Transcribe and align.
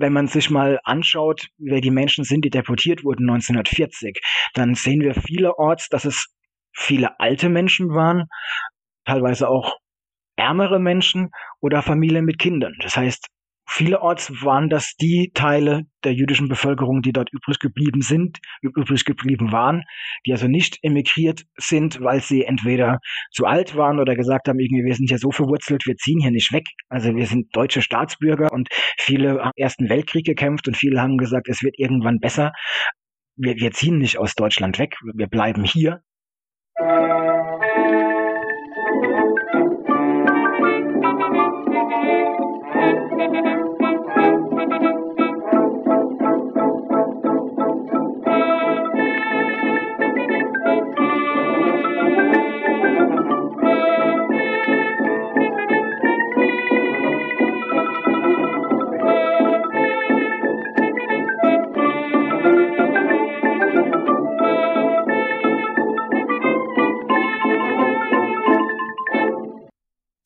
wenn 0.00 0.12
man 0.12 0.26
sich 0.26 0.50
mal 0.50 0.78
anschaut, 0.84 1.48
wer 1.58 1.80
die 1.80 1.90
Menschen 1.90 2.24
sind, 2.24 2.44
die 2.44 2.50
deportiert 2.50 3.04
wurden 3.04 3.28
1940, 3.28 4.20
dann 4.54 4.74
sehen 4.74 5.00
wir 5.00 5.14
vielerorts, 5.14 5.88
dass 5.88 6.04
es 6.04 6.26
viele 6.74 7.18
alte 7.20 7.48
Menschen 7.48 7.90
waren, 7.90 8.24
teilweise 9.04 9.48
auch 9.48 9.76
ärmere 10.36 10.80
Menschen 10.80 11.30
oder 11.60 11.82
Familien 11.82 12.24
mit 12.24 12.38
Kindern. 12.38 12.74
Das 12.80 12.96
heißt, 12.96 13.26
Vielerorts 13.74 14.30
waren 14.42 14.68
das 14.68 14.96
die 15.00 15.30
Teile 15.32 15.84
der 16.04 16.12
jüdischen 16.12 16.46
Bevölkerung, 16.46 17.00
die 17.00 17.12
dort 17.12 17.32
übrig 17.32 17.58
geblieben 17.58 18.02
sind, 18.02 18.38
übrig 18.60 19.06
geblieben 19.06 19.50
waren, 19.50 19.82
die 20.26 20.32
also 20.32 20.46
nicht 20.46 20.78
emigriert 20.82 21.44
sind, 21.56 21.98
weil 22.02 22.20
sie 22.20 22.44
entweder 22.44 22.98
zu 23.30 23.46
alt 23.46 23.74
waren 23.74 23.98
oder 23.98 24.14
gesagt 24.14 24.48
haben, 24.48 24.58
irgendwie, 24.58 24.84
wir 24.84 24.94
sind 24.94 25.10
ja 25.10 25.16
so 25.16 25.30
verwurzelt, 25.30 25.86
wir 25.86 25.96
ziehen 25.96 26.20
hier 26.20 26.32
nicht 26.32 26.52
weg. 26.52 26.66
Also 26.90 27.16
wir 27.16 27.26
sind 27.26 27.46
deutsche 27.56 27.80
Staatsbürger 27.80 28.52
und 28.52 28.68
viele 28.98 29.42
haben 29.42 29.52
Ersten 29.56 29.88
Weltkrieg 29.88 30.26
gekämpft 30.26 30.68
und 30.68 30.76
viele 30.76 31.00
haben 31.00 31.16
gesagt, 31.16 31.48
es 31.48 31.62
wird 31.62 31.78
irgendwann 31.78 32.18
besser. 32.18 32.52
Wir, 33.36 33.56
wir 33.56 33.70
ziehen 33.70 33.96
nicht 33.96 34.18
aus 34.18 34.34
Deutschland 34.34 34.78
weg, 34.78 34.96
wir 35.14 35.28
bleiben 35.28 35.64
hier. 35.64 36.02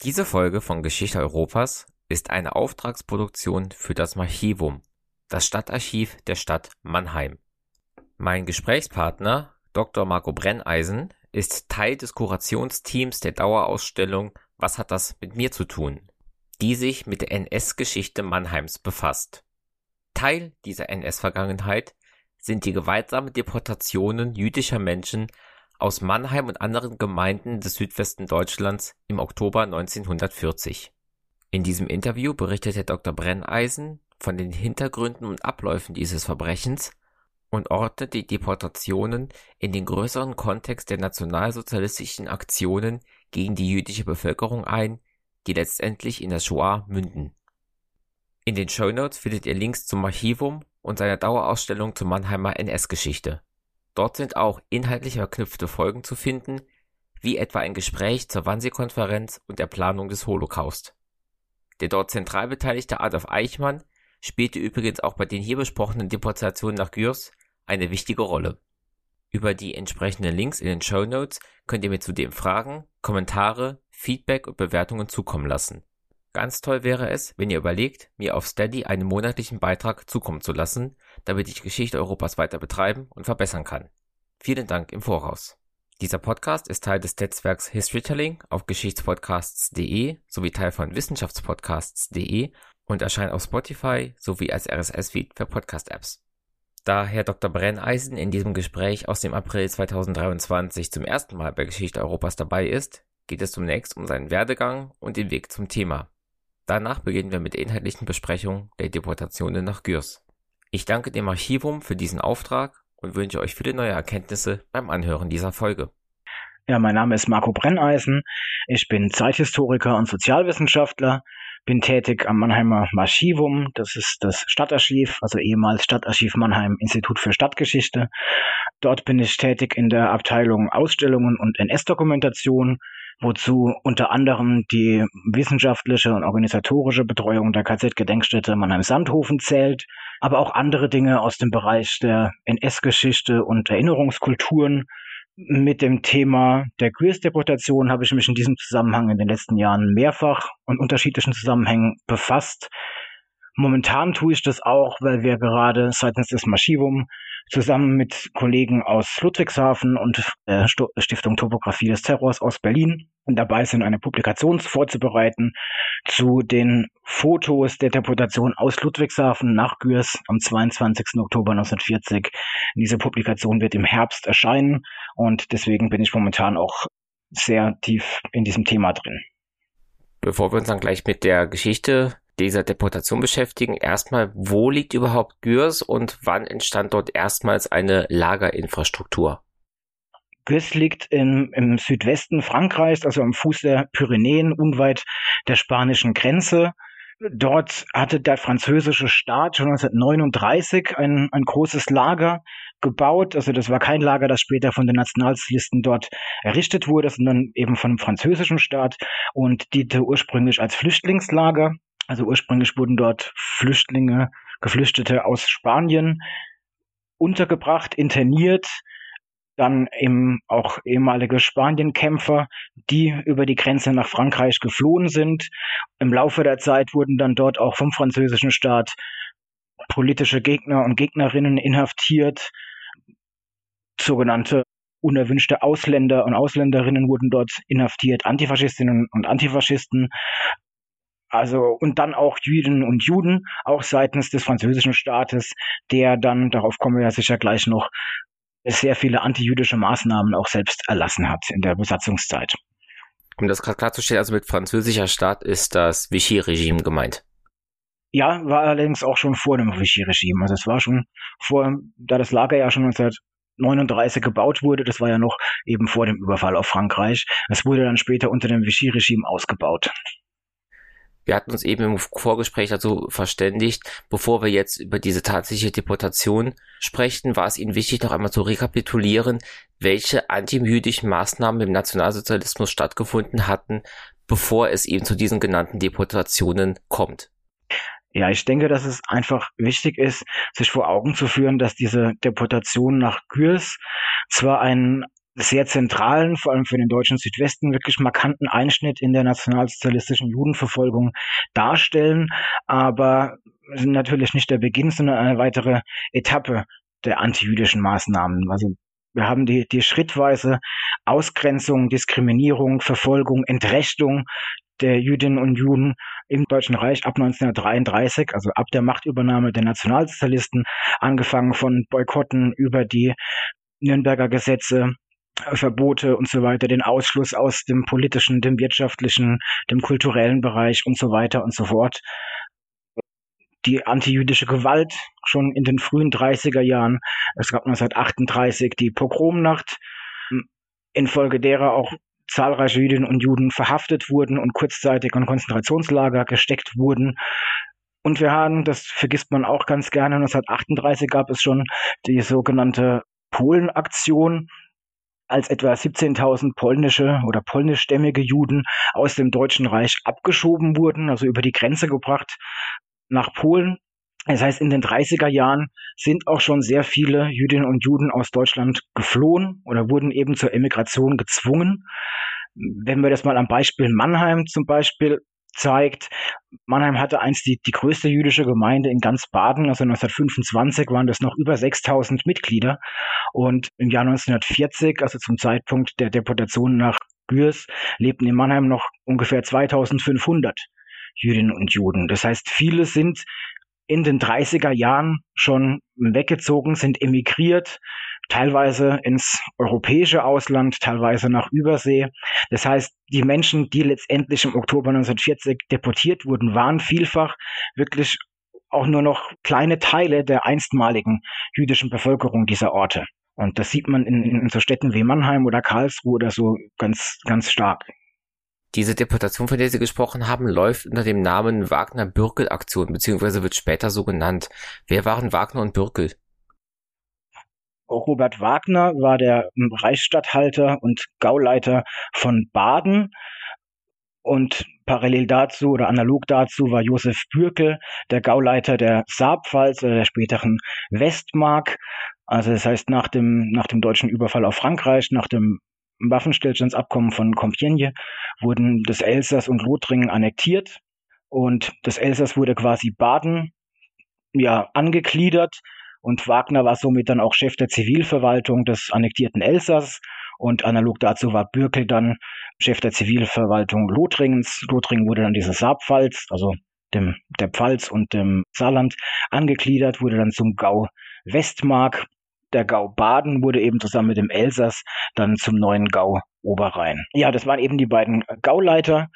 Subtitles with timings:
[0.07, 4.81] Diese Folge von Geschichte Europas ist eine Auftragsproduktion für das Archivum,
[5.27, 7.41] das Stadtarchiv der Stadt Mannheim.
[8.17, 10.05] Mein Gesprächspartner Dr.
[10.05, 16.09] Marco Brenneisen ist Teil des Kurationsteams der Dauerausstellung Was hat das mit mir zu tun,
[16.61, 19.43] die sich mit der NS-Geschichte Mannheims befasst.
[20.15, 21.97] Teil dieser NS-Vergangenheit
[22.39, 25.27] sind die gewaltsamen Deportationen jüdischer Menschen
[25.79, 30.93] aus Mannheim und anderen Gemeinden des Südwesten Deutschlands im Oktober 1940.
[31.51, 33.13] In diesem Interview berichtet Herr Dr.
[33.13, 36.93] Brenneisen von den Hintergründen und Abläufen dieses Verbrechens
[37.51, 44.65] und ordnet die Deportationen in den größeren Kontext der nationalsozialistischen Aktionen gegen die jüdische Bevölkerung
[44.65, 44.99] ein,
[45.47, 47.35] die letztendlich in der Shoah münden.
[48.45, 53.43] In den Shownotes findet ihr Links zum Archivum und seiner Dauerausstellung zur Mannheimer NS-Geschichte.
[53.97, 56.61] Dort sind auch inhaltlich verknüpfte Folgen zu finden,
[57.23, 60.95] wie etwa ein Gespräch zur Wannsee-Konferenz und der Planung des Holocaust.
[61.81, 63.83] Der dort zentral beteiligte Adolf Eichmann
[64.21, 67.33] spielte übrigens auch bei den hier besprochenen Deportationen nach Gürs
[67.65, 68.61] eine wichtige Rolle.
[69.31, 74.47] Über die entsprechenden Links in den Show Notes könnt ihr mir zudem Fragen, Kommentare, Feedback
[74.47, 75.83] und Bewertungen zukommen lassen.
[76.37, 80.53] Ganz toll wäre es, wenn ihr überlegt, mir auf Steady einen monatlichen Beitrag zukommen zu
[80.53, 83.89] lassen, damit ich Geschichte Europas weiter betreiben und verbessern kann.
[84.39, 85.57] Vielen Dank im Voraus.
[86.03, 92.53] Dieser Podcast ist Teil des Netzwerks Historytelling auf geschichtspodcasts.de sowie Teil von wissenschaftspodcasts.de
[92.85, 96.23] und erscheint auf Spotify sowie als RSS-Feed für Podcast-Apps.
[96.85, 97.49] Da Herr Dr.
[97.49, 102.69] Brenneisen in diesem Gespräch aus dem April 2023 zum ersten Mal bei Geschichte Europas dabei
[102.69, 106.11] ist, geht es zunächst um seinen Werdegang und den Weg zum Thema.
[106.67, 110.25] Danach beginnen wir mit der inhaltlichen Besprechung der Deportationen nach Gürs.
[110.73, 115.31] Ich danke dem Archivum für diesen Auftrag und wünsche euch viele neue Erkenntnisse beim Anhören
[115.31, 115.91] dieser Folge.
[116.69, 118.23] Ja, mein Name ist Marco Brenneisen.
[118.67, 121.23] Ich bin Zeithistoriker und Sozialwissenschaftler,
[121.65, 123.71] bin tätig am Mannheimer Archivum.
[123.75, 128.09] Das ist das Stadtarchiv, also ehemals Stadtarchiv Mannheim Institut für Stadtgeschichte.
[128.81, 132.79] Dort bin ich tätig in der Abteilung Ausstellungen und NS-Dokumentation
[133.21, 139.87] wozu unter anderem die wissenschaftliche und organisatorische Betreuung der KZ-Gedenkstätte Mannheim-Sandhofen zählt,
[140.21, 144.85] aber auch andere Dinge aus dem Bereich der NS-Geschichte und Erinnerungskulturen.
[145.39, 149.93] Mit dem Thema der Queers-Deportation habe ich mich in diesem Zusammenhang in den letzten Jahren
[149.93, 152.71] mehrfach und unterschiedlichen Zusammenhängen befasst.
[153.57, 157.07] Momentan tue ich das auch, weil wir gerade seitens des Maschivum
[157.51, 163.83] zusammen mit Kollegen aus Ludwigshafen und der Stiftung Topographie des Terrors aus Berlin dabei sind,
[163.83, 165.53] eine Publikation vorzubereiten
[166.07, 171.07] zu den Fotos der Deportation aus Ludwigshafen nach Gürs am 22.
[171.19, 172.31] Oktober 1940.
[172.75, 174.85] Diese Publikation wird im Herbst erscheinen
[175.15, 176.87] und deswegen bin ich momentan auch
[177.31, 179.21] sehr tief in diesem Thema drin.
[180.21, 183.75] Bevor wir uns dann gleich mit der Geschichte dieser Deportation beschäftigen.
[183.75, 189.43] Erstmal, wo liegt überhaupt Gürs und wann entstand dort erstmals eine Lagerinfrastruktur?
[190.45, 195.03] Gürs liegt im, im Südwesten Frankreichs, also am Fuß der Pyrenäen, unweit
[195.49, 196.73] der spanischen Grenze.
[197.33, 202.43] Dort hatte der französische Staat schon 1939 ein, ein großes Lager
[202.83, 203.35] gebaut.
[203.35, 206.09] Also das war kein Lager, das später von den Nationalsozialisten dort
[206.43, 208.97] errichtet wurde, sondern eben von dem französischen Staat
[209.33, 211.73] und diente ursprünglich als Flüchtlingslager.
[212.09, 214.31] Also ursprünglich wurden dort Flüchtlinge,
[214.61, 216.21] Geflüchtete aus Spanien
[217.19, 218.67] untergebracht, interniert,
[219.57, 222.47] dann eben auch ehemalige Spanienkämpfer,
[222.91, 225.49] die über die Grenze nach Frankreich geflohen sind.
[225.99, 228.95] Im Laufe der Zeit wurden dann dort auch vom französischen Staat
[229.89, 232.51] politische Gegner und Gegnerinnen inhaftiert,
[234.01, 234.63] sogenannte
[235.01, 240.09] unerwünschte Ausländer und Ausländerinnen wurden dort inhaftiert, Antifaschistinnen und Antifaschisten,
[241.29, 245.53] also und dann auch Jüdinnen und Juden, auch seitens des französischen Staates,
[245.91, 247.89] der dann, darauf kommen wir ja sicher gleich noch,
[248.65, 252.55] sehr viele antijüdische Maßnahmen auch selbst erlassen hat in der Besatzungszeit.
[253.39, 257.23] Um das gerade klarzustellen, also mit französischer Staat ist das Vichy-Regime gemeint.
[258.13, 260.43] Ja, war allerdings auch schon vor dem Vichy-Regime.
[260.43, 261.05] Also es war schon
[261.39, 265.37] vor, da das Lager ja schon 1939 gebaut wurde, das war ja noch
[265.67, 267.27] eben vor dem Überfall auf Frankreich.
[267.51, 269.91] Es wurde dann später unter dem Vichy-Regime ausgebaut.
[271.27, 276.55] Wir hatten uns eben im Vorgespräch dazu verständigt, bevor wir jetzt über diese tatsächliche Deportation
[276.79, 279.41] sprechen, war es Ihnen wichtig, noch einmal zu rekapitulieren,
[279.81, 283.83] welche antijüdischen Maßnahmen im Nationalsozialismus stattgefunden hatten,
[284.29, 287.31] bevor es eben zu diesen genannten Deportationen kommt.
[288.13, 290.25] Ja, ich denke, dass es einfach wichtig ist,
[290.55, 293.77] sich vor Augen zu führen, dass diese Deportation nach Gürs
[294.31, 295.05] zwar ein
[295.37, 301.13] sehr zentralen, vor allem für den deutschen Südwesten, wirklich markanten Einschnitt in der nationalsozialistischen Judenverfolgung
[301.53, 302.29] darstellen,
[302.67, 303.37] aber
[303.75, 305.81] sind natürlich nicht der Beginn, sondern eine weitere
[306.13, 306.65] Etappe
[307.05, 308.51] der antijüdischen Maßnahmen.
[308.51, 308.71] Also
[309.15, 310.59] wir haben die, die schrittweise
[311.05, 314.25] Ausgrenzung, Diskriminierung, Verfolgung, Entrechtung
[314.81, 315.95] der Jüdinnen und Juden
[316.29, 320.65] im Deutschen Reich ab 1933, also ab der Machtübernahme der Nationalsozialisten,
[321.01, 323.15] angefangen von Boykotten über die
[323.81, 324.93] Nürnberger Gesetze,
[325.53, 329.39] Verbote und so weiter, den Ausschluss aus dem politischen, dem wirtschaftlichen,
[329.71, 332.01] dem kulturellen Bereich und so weiter und so fort.
[333.67, 337.01] Die antijüdische Gewalt schon in den frühen 30er Jahren.
[337.37, 339.79] Es gab 1938 die Pogromnacht,
[340.93, 341.93] infolge derer auch
[342.29, 347.15] zahlreiche Jüdinnen und Juden verhaftet wurden und kurzzeitig in Konzentrationslager gesteckt wurden.
[348.03, 351.65] Und wir haben, das vergisst man auch ganz gerne, 1938 gab es schon
[352.07, 354.49] die sogenannte Polenaktion,
[355.29, 358.63] als etwa 17.000 polnische oder polnischstämmige Juden
[358.93, 362.37] aus dem Deutschen Reich abgeschoben wurden, also über die Grenze gebracht
[363.09, 363.79] nach Polen.
[364.27, 368.31] Das heißt, in den 30er Jahren sind auch schon sehr viele Jüdinnen und Juden aus
[368.31, 371.85] Deutschland geflohen oder wurden eben zur Emigration gezwungen.
[372.55, 375.21] Wenn wir das mal am Beispiel Mannheim zum Beispiel
[375.57, 376.09] zeigt.
[376.67, 379.69] Mannheim hatte einst die, die größte jüdische Gemeinde in ganz Baden.
[379.69, 382.79] Also 1925 waren das noch über 6000 Mitglieder.
[383.33, 387.67] Und im Jahr 1940, also zum Zeitpunkt der Deportation nach Gürs,
[387.99, 390.59] lebten in Mannheim noch ungefähr 2500
[391.17, 392.09] Jüdinnen und Juden.
[392.09, 393.25] Das heißt, viele sind
[393.87, 397.79] in den 30er Jahren schon weggezogen, sind emigriert,
[398.29, 402.09] teilweise ins europäische Ausland, teilweise nach Übersee.
[402.51, 407.37] Das heißt, die Menschen, die letztendlich im Oktober 1940 deportiert wurden, waren vielfach
[407.77, 408.17] wirklich
[408.69, 411.21] auch nur noch kleine Teile der einstmaligen
[411.55, 413.05] jüdischen Bevölkerung dieser Orte.
[413.37, 417.19] Und das sieht man in, in so Städten wie Mannheim oder Karlsruhe oder so ganz,
[417.25, 417.85] ganz stark.
[418.75, 423.91] Diese Deportation, von der Sie gesprochen haben, läuft unter dem Namen Wagner-Bürkel-Aktion, beziehungsweise wird später
[423.91, 424.49] so genannt.
[424.87, 426.13] Wer waren Wagner und Bürkel?
[427.89, 429.49] Robert Wagner war der
[429.83, 433.11] Reichsstatthalter und Gauleiter von Baden.
[434.23, 437.79] Und parallel dazu oder analog dazu war Josef Bürkel
[438.11, 440.59] der Gauleiter der Saarpfalz oder der späteren
[440.91, 441.77] Westmark.
[442.27, 445.61] Also das heißt, nach dem, nach dem deutschen Überfall auf Frankreich, nach dem
[445.99, 447.93] Waffenstillstandsabkommen von Compiègne
[448.41, 450.79] wurden das Elsass und Lothringen annektiert
[451.29, 453.53] und das Elsass wurde quasi Baden
[454.33, 455.61] ja angegliedert
[456.01, 460.01] und Wagner war somit dann auch Chef der Zivilverwaltung des annektierten Elsass
[460.39, 462.17] und analog dazu war Bürkel dann
[462.59, 464.65] Chef der Zivilverwaltung Lothringens.
[464.71, 466.55] Lothringen wurde dann diese Saarpfalz, also
[466.95, 468.95] dem, der Pfalz und dem Saarland
[469.31, 470.87] angegliedert, wurde dann zum Gau
[471.25, 472.07] Westmark
[472.53, 474.83] der Gau Baden wurde eben zusammen mit dem Elsass
[475.15, 477.05] dann zum neuen Gau Oberrhein.
[477.13, 479.09] Ja, das waren eben die beiden Gauleiter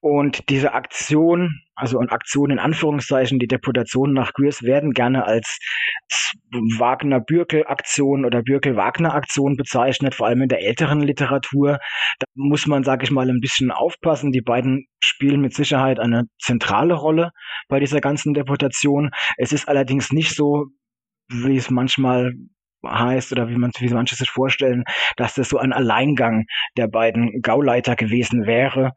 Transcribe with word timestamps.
und 0.00 0.48
diese 0.48 0.72
Aktion, 0.72 1.60
also 1.74 1.98
und 1.98 2.10
Aktion 2.10 2.50
in 2.50 2.58
Anführungszeichen, 2.58 3.38
die 3.38 3.46
Deportation 3.46 4.14
nach 4.14 4.32
Gürs 4.32 4.62
werden 4.62 4.92
gerne 4.92 5.26
als 5.26 5.58
Wagner-Bürkel-Aktion 6.78 8.24
oder 8.24 8.42
Bürkel-Wagner-Aktion 8.42 9.56
bezeichnet, 9.56 10.14
vor 10.14 10.26
allem 10.26 10.42
in 10.42 10.48
der 10.48 10.62
älteren 10.62 11.00
Literatur. 11.00 11.78
Da 12.18 12.26
muss 12.34 12.66
man, 12.66 12.82
sage 12.82 13.04
ich 13.04 13.10
mal, 13.10 13.28
ein 13.28 13.40
bisschen 13.40 13.70
aufpassen. 13.70 14.32
Die 14.32 14.40
beiden 14.40 14.86
spielen 15.00 15.42
mit 15.42 15.54
Sicherheit 15.54 16.00
eine 16.00 16.24
zentrale 16.40 16.94
Rolle 16.94 17.30
bei 17.68 17.78
dieser 17.78 18.00
ganzen 18.00 18.32
Deportation. 18.32 19.10
Es 19.36 19.52
ist 19.52 19.68
allerdings 19.68 20.12
nicht 20.12 20.34
so, 20.34 20.66
wie 21.28 21.56
es 21.56 21.70
manchmal 21.70 22.32
heißt 22.86 23.32
oder 23.32 23.48
wie 23.48 23.56
man 23.56 23.72
wie 23.78 23.88
manche 23.88 24.14
sich 24.14 24.30
vorstellen, 24.30 24.84
dass 25.16 25.34
das 25.34 25.48
so 25.48 25.58
ein 25.58 25.72
Alleingang 25.72 26.46
der 26.76 26.88
beiden 26.88 27.40
Gauleiter 27.42 27.96
gewesen 27.96 28.46
wäre 28.46 28.92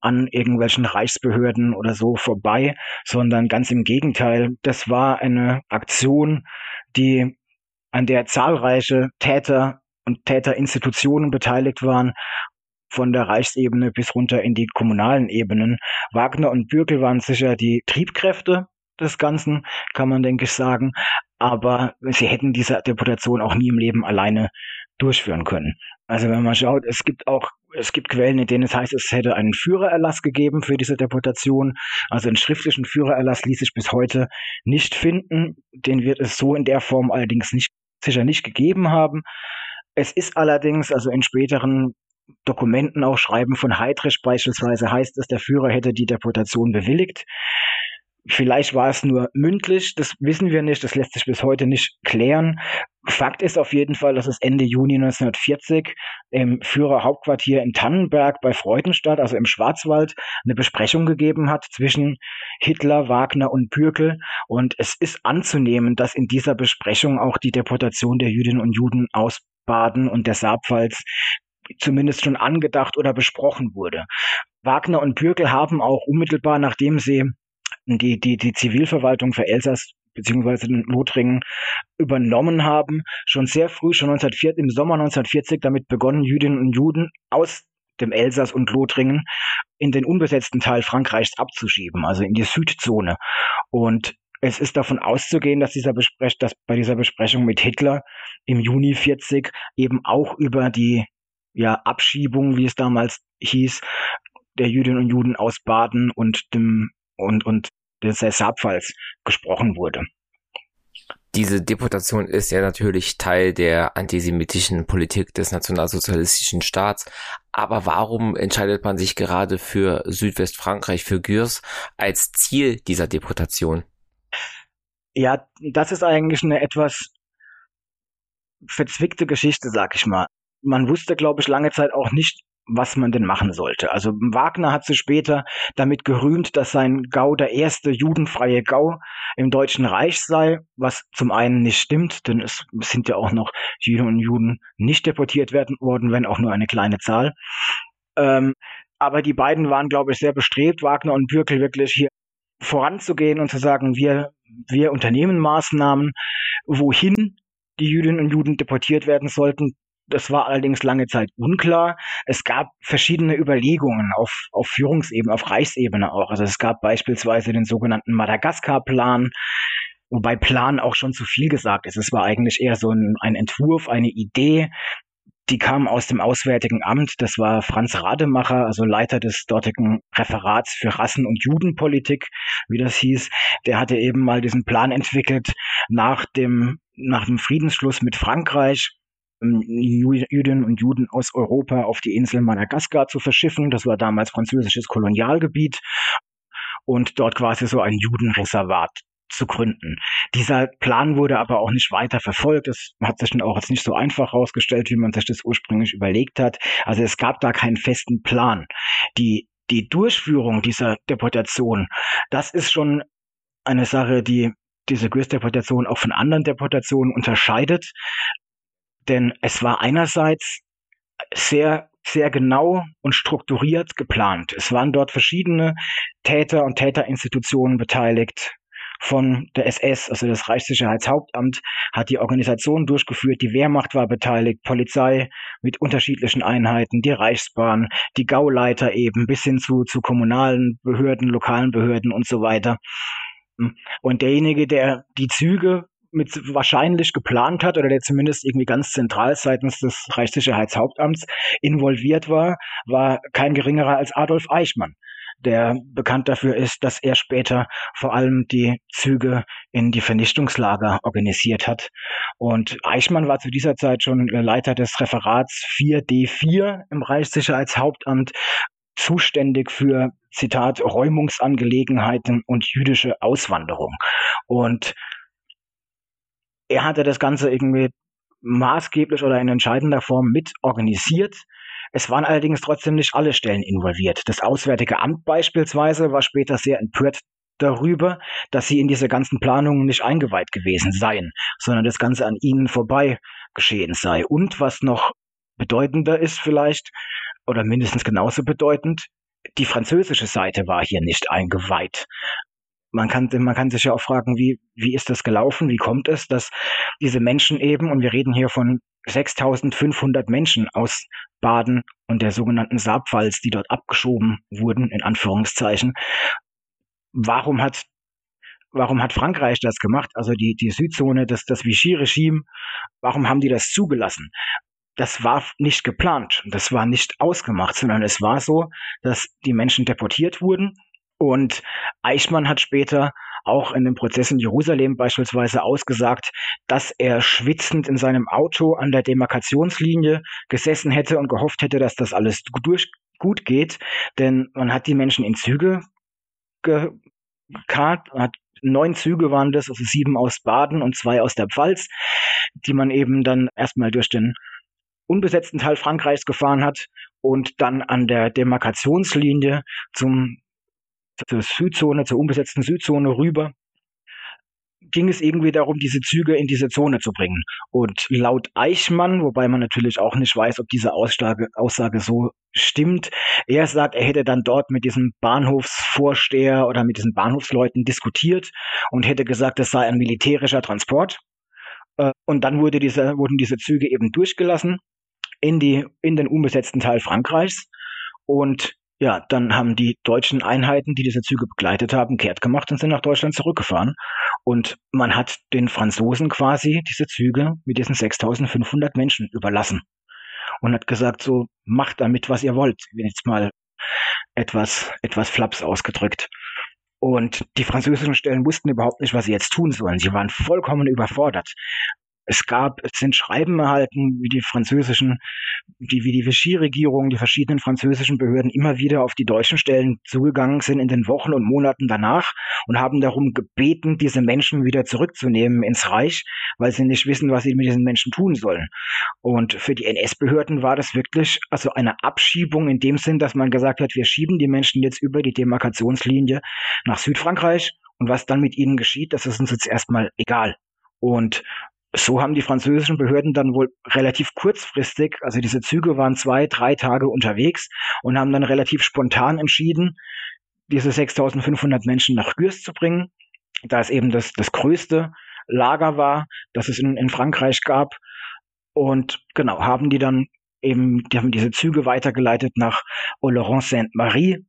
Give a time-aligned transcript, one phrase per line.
[0.00, 6.44] an irgendwelchen Reichsbehörden oder so vorbei, sondern ganz im Gegenteil, das war eine Aktion,
[6.96, 7.36] die
[7.90, 12.12] an der zahlreiche Täter und Täterinstitutionen beteiligt waren,
[12.88, 15.78] von der Reichsebene bis runter in die kommunalen Ebenen.
[16.12, 18.66] Wagner und Bürkel waren sicher die Triebkräfte
[19.00, 20.92] des Ganzen, kann man denke ich sagen.
[21.38, 24.50] Aber sie hätten diese Deportation auch nie im Leben alleine
[24.98, 25.74] durchführen können.
[26.06, 29.08] Also wenn man schaut, es gibt auch es gibt Quellen, in denen es heißt, es
[29.10, 31.74] hätte einen Führererlass gegeben für diese Deportation.
[32.10, 34.28] Also einen schriftlichen Führererlass ließ sich bis heute
[34.64, 35.56] nicht finden.
[35.72, 37.70] Den wird es so in der Form allerdings nicht,
[38.02, 39.22] sicher nicht gegeben haben.
[39.94, 41.94] Es ist allerdings, also in späteren
[42.44, 47.24] Dokumenten auch Schreiben von Heydrich beispielsweise heißt es, der Führer hätte die Deportation bewilligt.
[48.28, 51.96] Vielleicht war es nur mündlich, das wissen wir nicht, das lässt sich bis heute nicht
[52.04, 52.58] klären.
[53.08, 55.94] Fakt ist auf jeden Fall, dass es Ende Juni 1940
[56.30, 60.14] im Führerhauptquartier in Tannenberg bei Freudenstadt, also im Schwarzwald,
[60.44, 62.16] eine Besprechung gegeben hat zwischen
[62.60, 64.18] Hitler, Wagner und Bürkel.
[64.48, 69.06] Und es ist anzunehmen, dass in dieser Besprechung auch die Deportation der Jüdinnen und Juden
[69.12, 71.02] aus Baden und der Saarpfalz
[71.80, 74.04] zumindest schon angedacht oder besprochen wurde.
[74.62, 77.24] Wagner und Bürkel haben auch unmittelbar, nachdem sie
[77.86, 81.40] die, die, die Zivilverwaltung für Elsass beziehungsweise den Lothringen
[81.98, 87.10] übernommen haben, schon sehr früh, schon 1940, im Sommer 1940 damit begonnen, Jüdinnen und Juden
[87.30, 87.62] aus
[88.00, 89.22] dem Elsass und Lothringen
[89.78, 93.16] in den unbesetzten Teil Frankreichs abzuschieben, also in die Südzone.
[93.70, 98.02] Und es ist davon auszugehen, dass, dieser Besprech dass bei dieser Besprechung mit Hitler
[98.44, 101.04] im Juni 40 eben auch über die
[101.54, 103.80] ja, Abschiebung, wie es damals hieß,
[104.58, 107.70] der Jüdinnen und Juden aus Baden und dem und, und
[108.02, 108.92] des Saarpfalz
[109.24, 110.02] gesprochen wurde.
[111.34, 117.04] Diese Deportation ist ja natürlich Teil der antisemitischen Politik des nationalsozialistischen Staats.
[117.52, 121.60] Aber warum entscheidet man sich gerade für Südwestfrankreich, für Gürs
[121.98, 123.84] als Ziel dieser Deportation?
[125.14, 127.10] Ja, das ist eigentlich eine etwas
[128.66, 130.26] verzwickte Geschichte, sag ich mal.
[130.62, 133.92] Man wusste, glaube ich, lange Zeit auch nicht, was man denn machen sollte.
[133.92, 135.44] Also Wagner hat sich später
[135.76, 138.98] damit gerühmt, dass sein Gau der erste judenfreie Gau
[139.36, 143.52] im Deutschen Reich sei, was zum einen nicht stimmt, denn es sind ja auch noch
[143.80, 147.32] Juden und Juden nicht deportiert werden worden, wenn auch nur eine kleine Zahl.
[148.16, 148.54] Ähm,
[148.98, 152.08] aber die beiden waren, glaube ich, sehr bestrebt, Wagner und Bürkel wirklich hier
[152.60, 154.30] voranzugehen und zu sagen, wir,
[154.68, 156.12] wir unternehmen Maßnahmen,
[156.66, 157.36] wohin
[157.78, 159.76] die Jüdinnen und Juden deportiert werden sollten,
[160.08, 161.96] das war allerdings lange Zeit unklar.
[162.26, 166.30] Es gab verschiedene Überlegungen auf, auf Führungsebene, auf Reichsebene auch.
[166.30, 169.30] Also es gab beispielsweise den sogenannten Madagaskar-Plan,
[170.10, 171.96] wobei Plan auch schon zu viel gesagt ist.
[171.96, 174.70] Es war eigentlich eher so ein, ein Entwurf, eine Idee,
[175.48, 177.14] die kam aus dem Auswärtigen Amt.
[177.18, 182.28] Das war Franz Rademacher, also Leiter des dortigen Referats für Rassen- und Judenpolitik,
[182.68, 183.30] wie das hieß.
[183.64, 185.52] Der hatte eben mal diesen Plan entwickelt
[185.88, 188.96] nach dem, nach dem Friedensschluss mit Frankreich
[189.40, 193.70] Jüdinnen und Juden aus Europa auf die Insel Madagaskar zu verschiffen.
[193.70, 195.80] Das war damals französisches Kolonialgebiet
[196.84, 198.90] und dort quasi so ein Judenreservat
[199.28, 199.96] zu gründen.
[200.34, 202.68] Dieser Plan wurde aber auch nicht weiter verfolgt.
[202.68, 205.94] Es hat sich dann auch jetzt nicht so einfach herausgestellt, wie man sich das ursprünglich
[205.94, 206.58] überlegt hat.
[206.84, 208.66] Also es gab da keinen festen Plan.
[209.18, 211.88] Die, die Durchführung dieser Deportation,
[212.30, 213.02] das ist schon
[213.64, 214.52] eine Sache, die
[214.88, 217.90] diese Gürs-Deportation auch von anderen Deportationen unterscheidet.
[219.08, 220.60] Denn es war einerseits
[221.34, 224.52] sehr, sehr genau und strukturiert geplant.
[224.56, 225.74] Es waren dort verschiedene
[226.22, 228.54] Täter und Täterinstitutionen beteiligt.
[228.98, 231.60] Von der SS, also das Reichssicherheitshauptamt,
[231.92, 235.28] hat die Organisation durchgeführt, die Wehrmacht war beteiligt, Polizei
[235.60, 241.72] mit unterschiedlichen Einheiten, die Reichsbahn, die Gauleiter eben, bis hin zu, zu kommunalen Behörden, lokalen
[241.72, 242.78] Behörden und so weiter.
[244.00, 249.34] Und derjenige, der die Züge mit wahrscheinlich geplant hat oder der zumindest irgendwie ganz zentral
[249.36, 251.26] seitens des Reichssicherheitshauptamts
[251.62, 254.94] involviert war, war kein geringerer als Adolf Eichmann
[255.38, 261.66] der bekannt dafür ist, dass er später vor allem die Züge in die Vernichtungslager organisiert
[261.66, 261.88] hat.
[262.38, 268.32] Und Eichmann war zu dieser Zeit schon Leiter des Referats 4D4 im Reichssicherheitshauptamt,
[268.96, 273.94] zuständig für, Zitat, Räumungsangelegenheiten und jüdische Auswanderung.
[274.46, 274.94] Und
[276.68, 277.90] er hatte das Ganze irgendwie
[278.40, 281.36] maßgeblich oder in entscheidender Form mit organisiert.
[281.92, 284.22] Es waren allerdings trotzdem nicht alle Stellen involviert.
[284.26, 287.20] Das Auswärtige Amt beispielsweise war später sehr empört
[287.58, 288.18] darüber,
[288.50, 292.68] dass sie in diese ganzen Planungen nicht eingeweiht gewesen seien, sondern das Ganze an ihnen
[292.68, 293.18] vorbei
[293.54, 294.26] geschehen sei.
[294.26, 295.12] Und was noch
[295.56, 296.90] bedeutender ist vielleicht,
[297.46, 299.06] oder mindestens genauso bedeutend,
[299.56, 302.06] die französische Seite war hier nicht eingeweiht
[302.96, 305.68] man kann, man kann sich ja auch fragen, wie, wie ist das gelaufen?
[305.68, 306.50] Wie kommt es, dass
[307.00, 311.06] diese Menschen eben, und wir reden hier von 6500 Menschen aus
[311.40, 315.92] Baden und der sogenannten Saarpfalz, die dort abgeschoben wurden, in Anführungszeichen.
[317.12, 317.84] Warum hat
[318.72, 320.10] warum hat Frankreich das gemacht?
[320.14, 322.42] Also die, die Südzone, das, das Vichy-Regime,
[323.00, 324.30] warum haben die das zugelassen?
[324.96, 328.68] Das war nicht geplant, das war nicht ausgemacht, sondern es war so,
[329.02, 330.74] dass die Menschen deportiert wurden
[331.18, 331.62] und
[332.02, 333.12] Eichmann hat später
[333.44, 336.30] auch in dem Prozess in Jerusalem beispielsweise ausgesagt,
[336.66, 341.94] dass er schwitzend in seinem Auto an der Demarkationslinie gesessen hätte und gehofft hätte, dass
[341.94, 343.78] das alles durch gut geht,
[344.18, 345.80] denn man hat die Menschen in Züge
[346.62, 351.88] gekarrt, hat neun Züge waren das, also sieben aus Baden und zwei aus der Pfalz,
[352.66, 354.34] die man eben dann erstmal durch den
[355.06, 356.86] unbesetzten Teil Frankreichs gefahren hat
[357.20, 359.62] und dann an der Demarkationslinie
[359.94, 360.38] zum
[361.28, 363.52] zur Südzone, zur unbesetzten Südzone rüber,
[364.92, 367.42] ging es irgendwie darum, diese Züge in diese Zone zu bringen.
[367.70, 373.10] Und laut Eichmann, wobei man natürlich auch nicht weiß, ob diese Aussage, Aussage so stimmt,
[373.46, 378.50] er sagt, er hätte dann dort mit diesem Bahnhofsvorsteher oder mit diesen Bahnhofsleuten diskutiert
[378.90, 381.18] und hätte gesagt, das sei ein militärischer Transport.
[381.96, 384.78] Äh, und dann wurde diese, wurden diese Züge eben durchgelassen
[385.40, 387.68] in, die, in den unbesetzten Teil Frankreichs.
[388.26, 392.78] Und ja, dann haben die deutschen Einheiten, die diese Züge begleitet haben, kehrt gemacht und
[392.78, 393.94] sind nach Deutschland zurückgefahren.
[394.44, 399.82] Und man hat den Franzosen quasi diese Züge mit diesen 6500 Menschen überlassen.
[400.60, 402.80] Und hat gesagt, so, macht damit, was ihr wollt.
[402.92, 403.50] Jetzt mal
[404.34, 406.28] etwas, etwas flaps ausgedrückt.
[406.98, 409.98] Und die französischen Stellen wussten überhaupt nicht, was sie jetzt tun sollen.
[409.98, 411.52] Sie waren vollkommen überfordert.
[412.26, 415.18] Es gab, es sind Schreiben erhalten, wie die französischen,
[415.78, 420.60] die, wie die Vichy-Regierung, die verschiedenen französischen Behörden immer wieder auf die deutschen Stellen zugegangen
[420.60, 422.32] sind in den Wochen und Monaten danach
[422.66, 426.24] und haben darum gebeten, diese Menschen wieder zurückzunehmen ins Reich,
[426.58, 428.68] weil sie nicht wissen, was sie mit diesen Menschen tun sollen.
[429.22, 433.50] Und für die NS-Behörden war das wirklich also eine Abschiebung in dem Sinn, dass man
[433.50, 436.40] gesagt hat, wir schieben die Menschen jetzt über die Demarkationslinie
[436.86, 440.56] nach Südfrankreich und was dann mit ihnen geschieht, das ist uns jetzt erstmal egal.
[440.98, 441.42] Und
[441.96, 446.74] so haben die französischen Behörden dann wohl relativ kurzfristig, also diese Züge waren zwei, drei
[446.74, 447.68] Tage unterwegs
[448.02, 449.96] und haben dann relativ spontan entschieden,
[450.68, 453.10] diese 6500 Menschen nach Gürs zu bringen,
[453.62, 455.12] da es eben das, das größte
[455.46, 457.94] Lager war, das es in, in Frankreich gab.
[458.72, 460.26] Und genau, haben die dann
[460.60, 462.82] eben, die haben diese Züge weitergeleitet nach
[463.20, 464.44] Oloron-Sainte-Marie,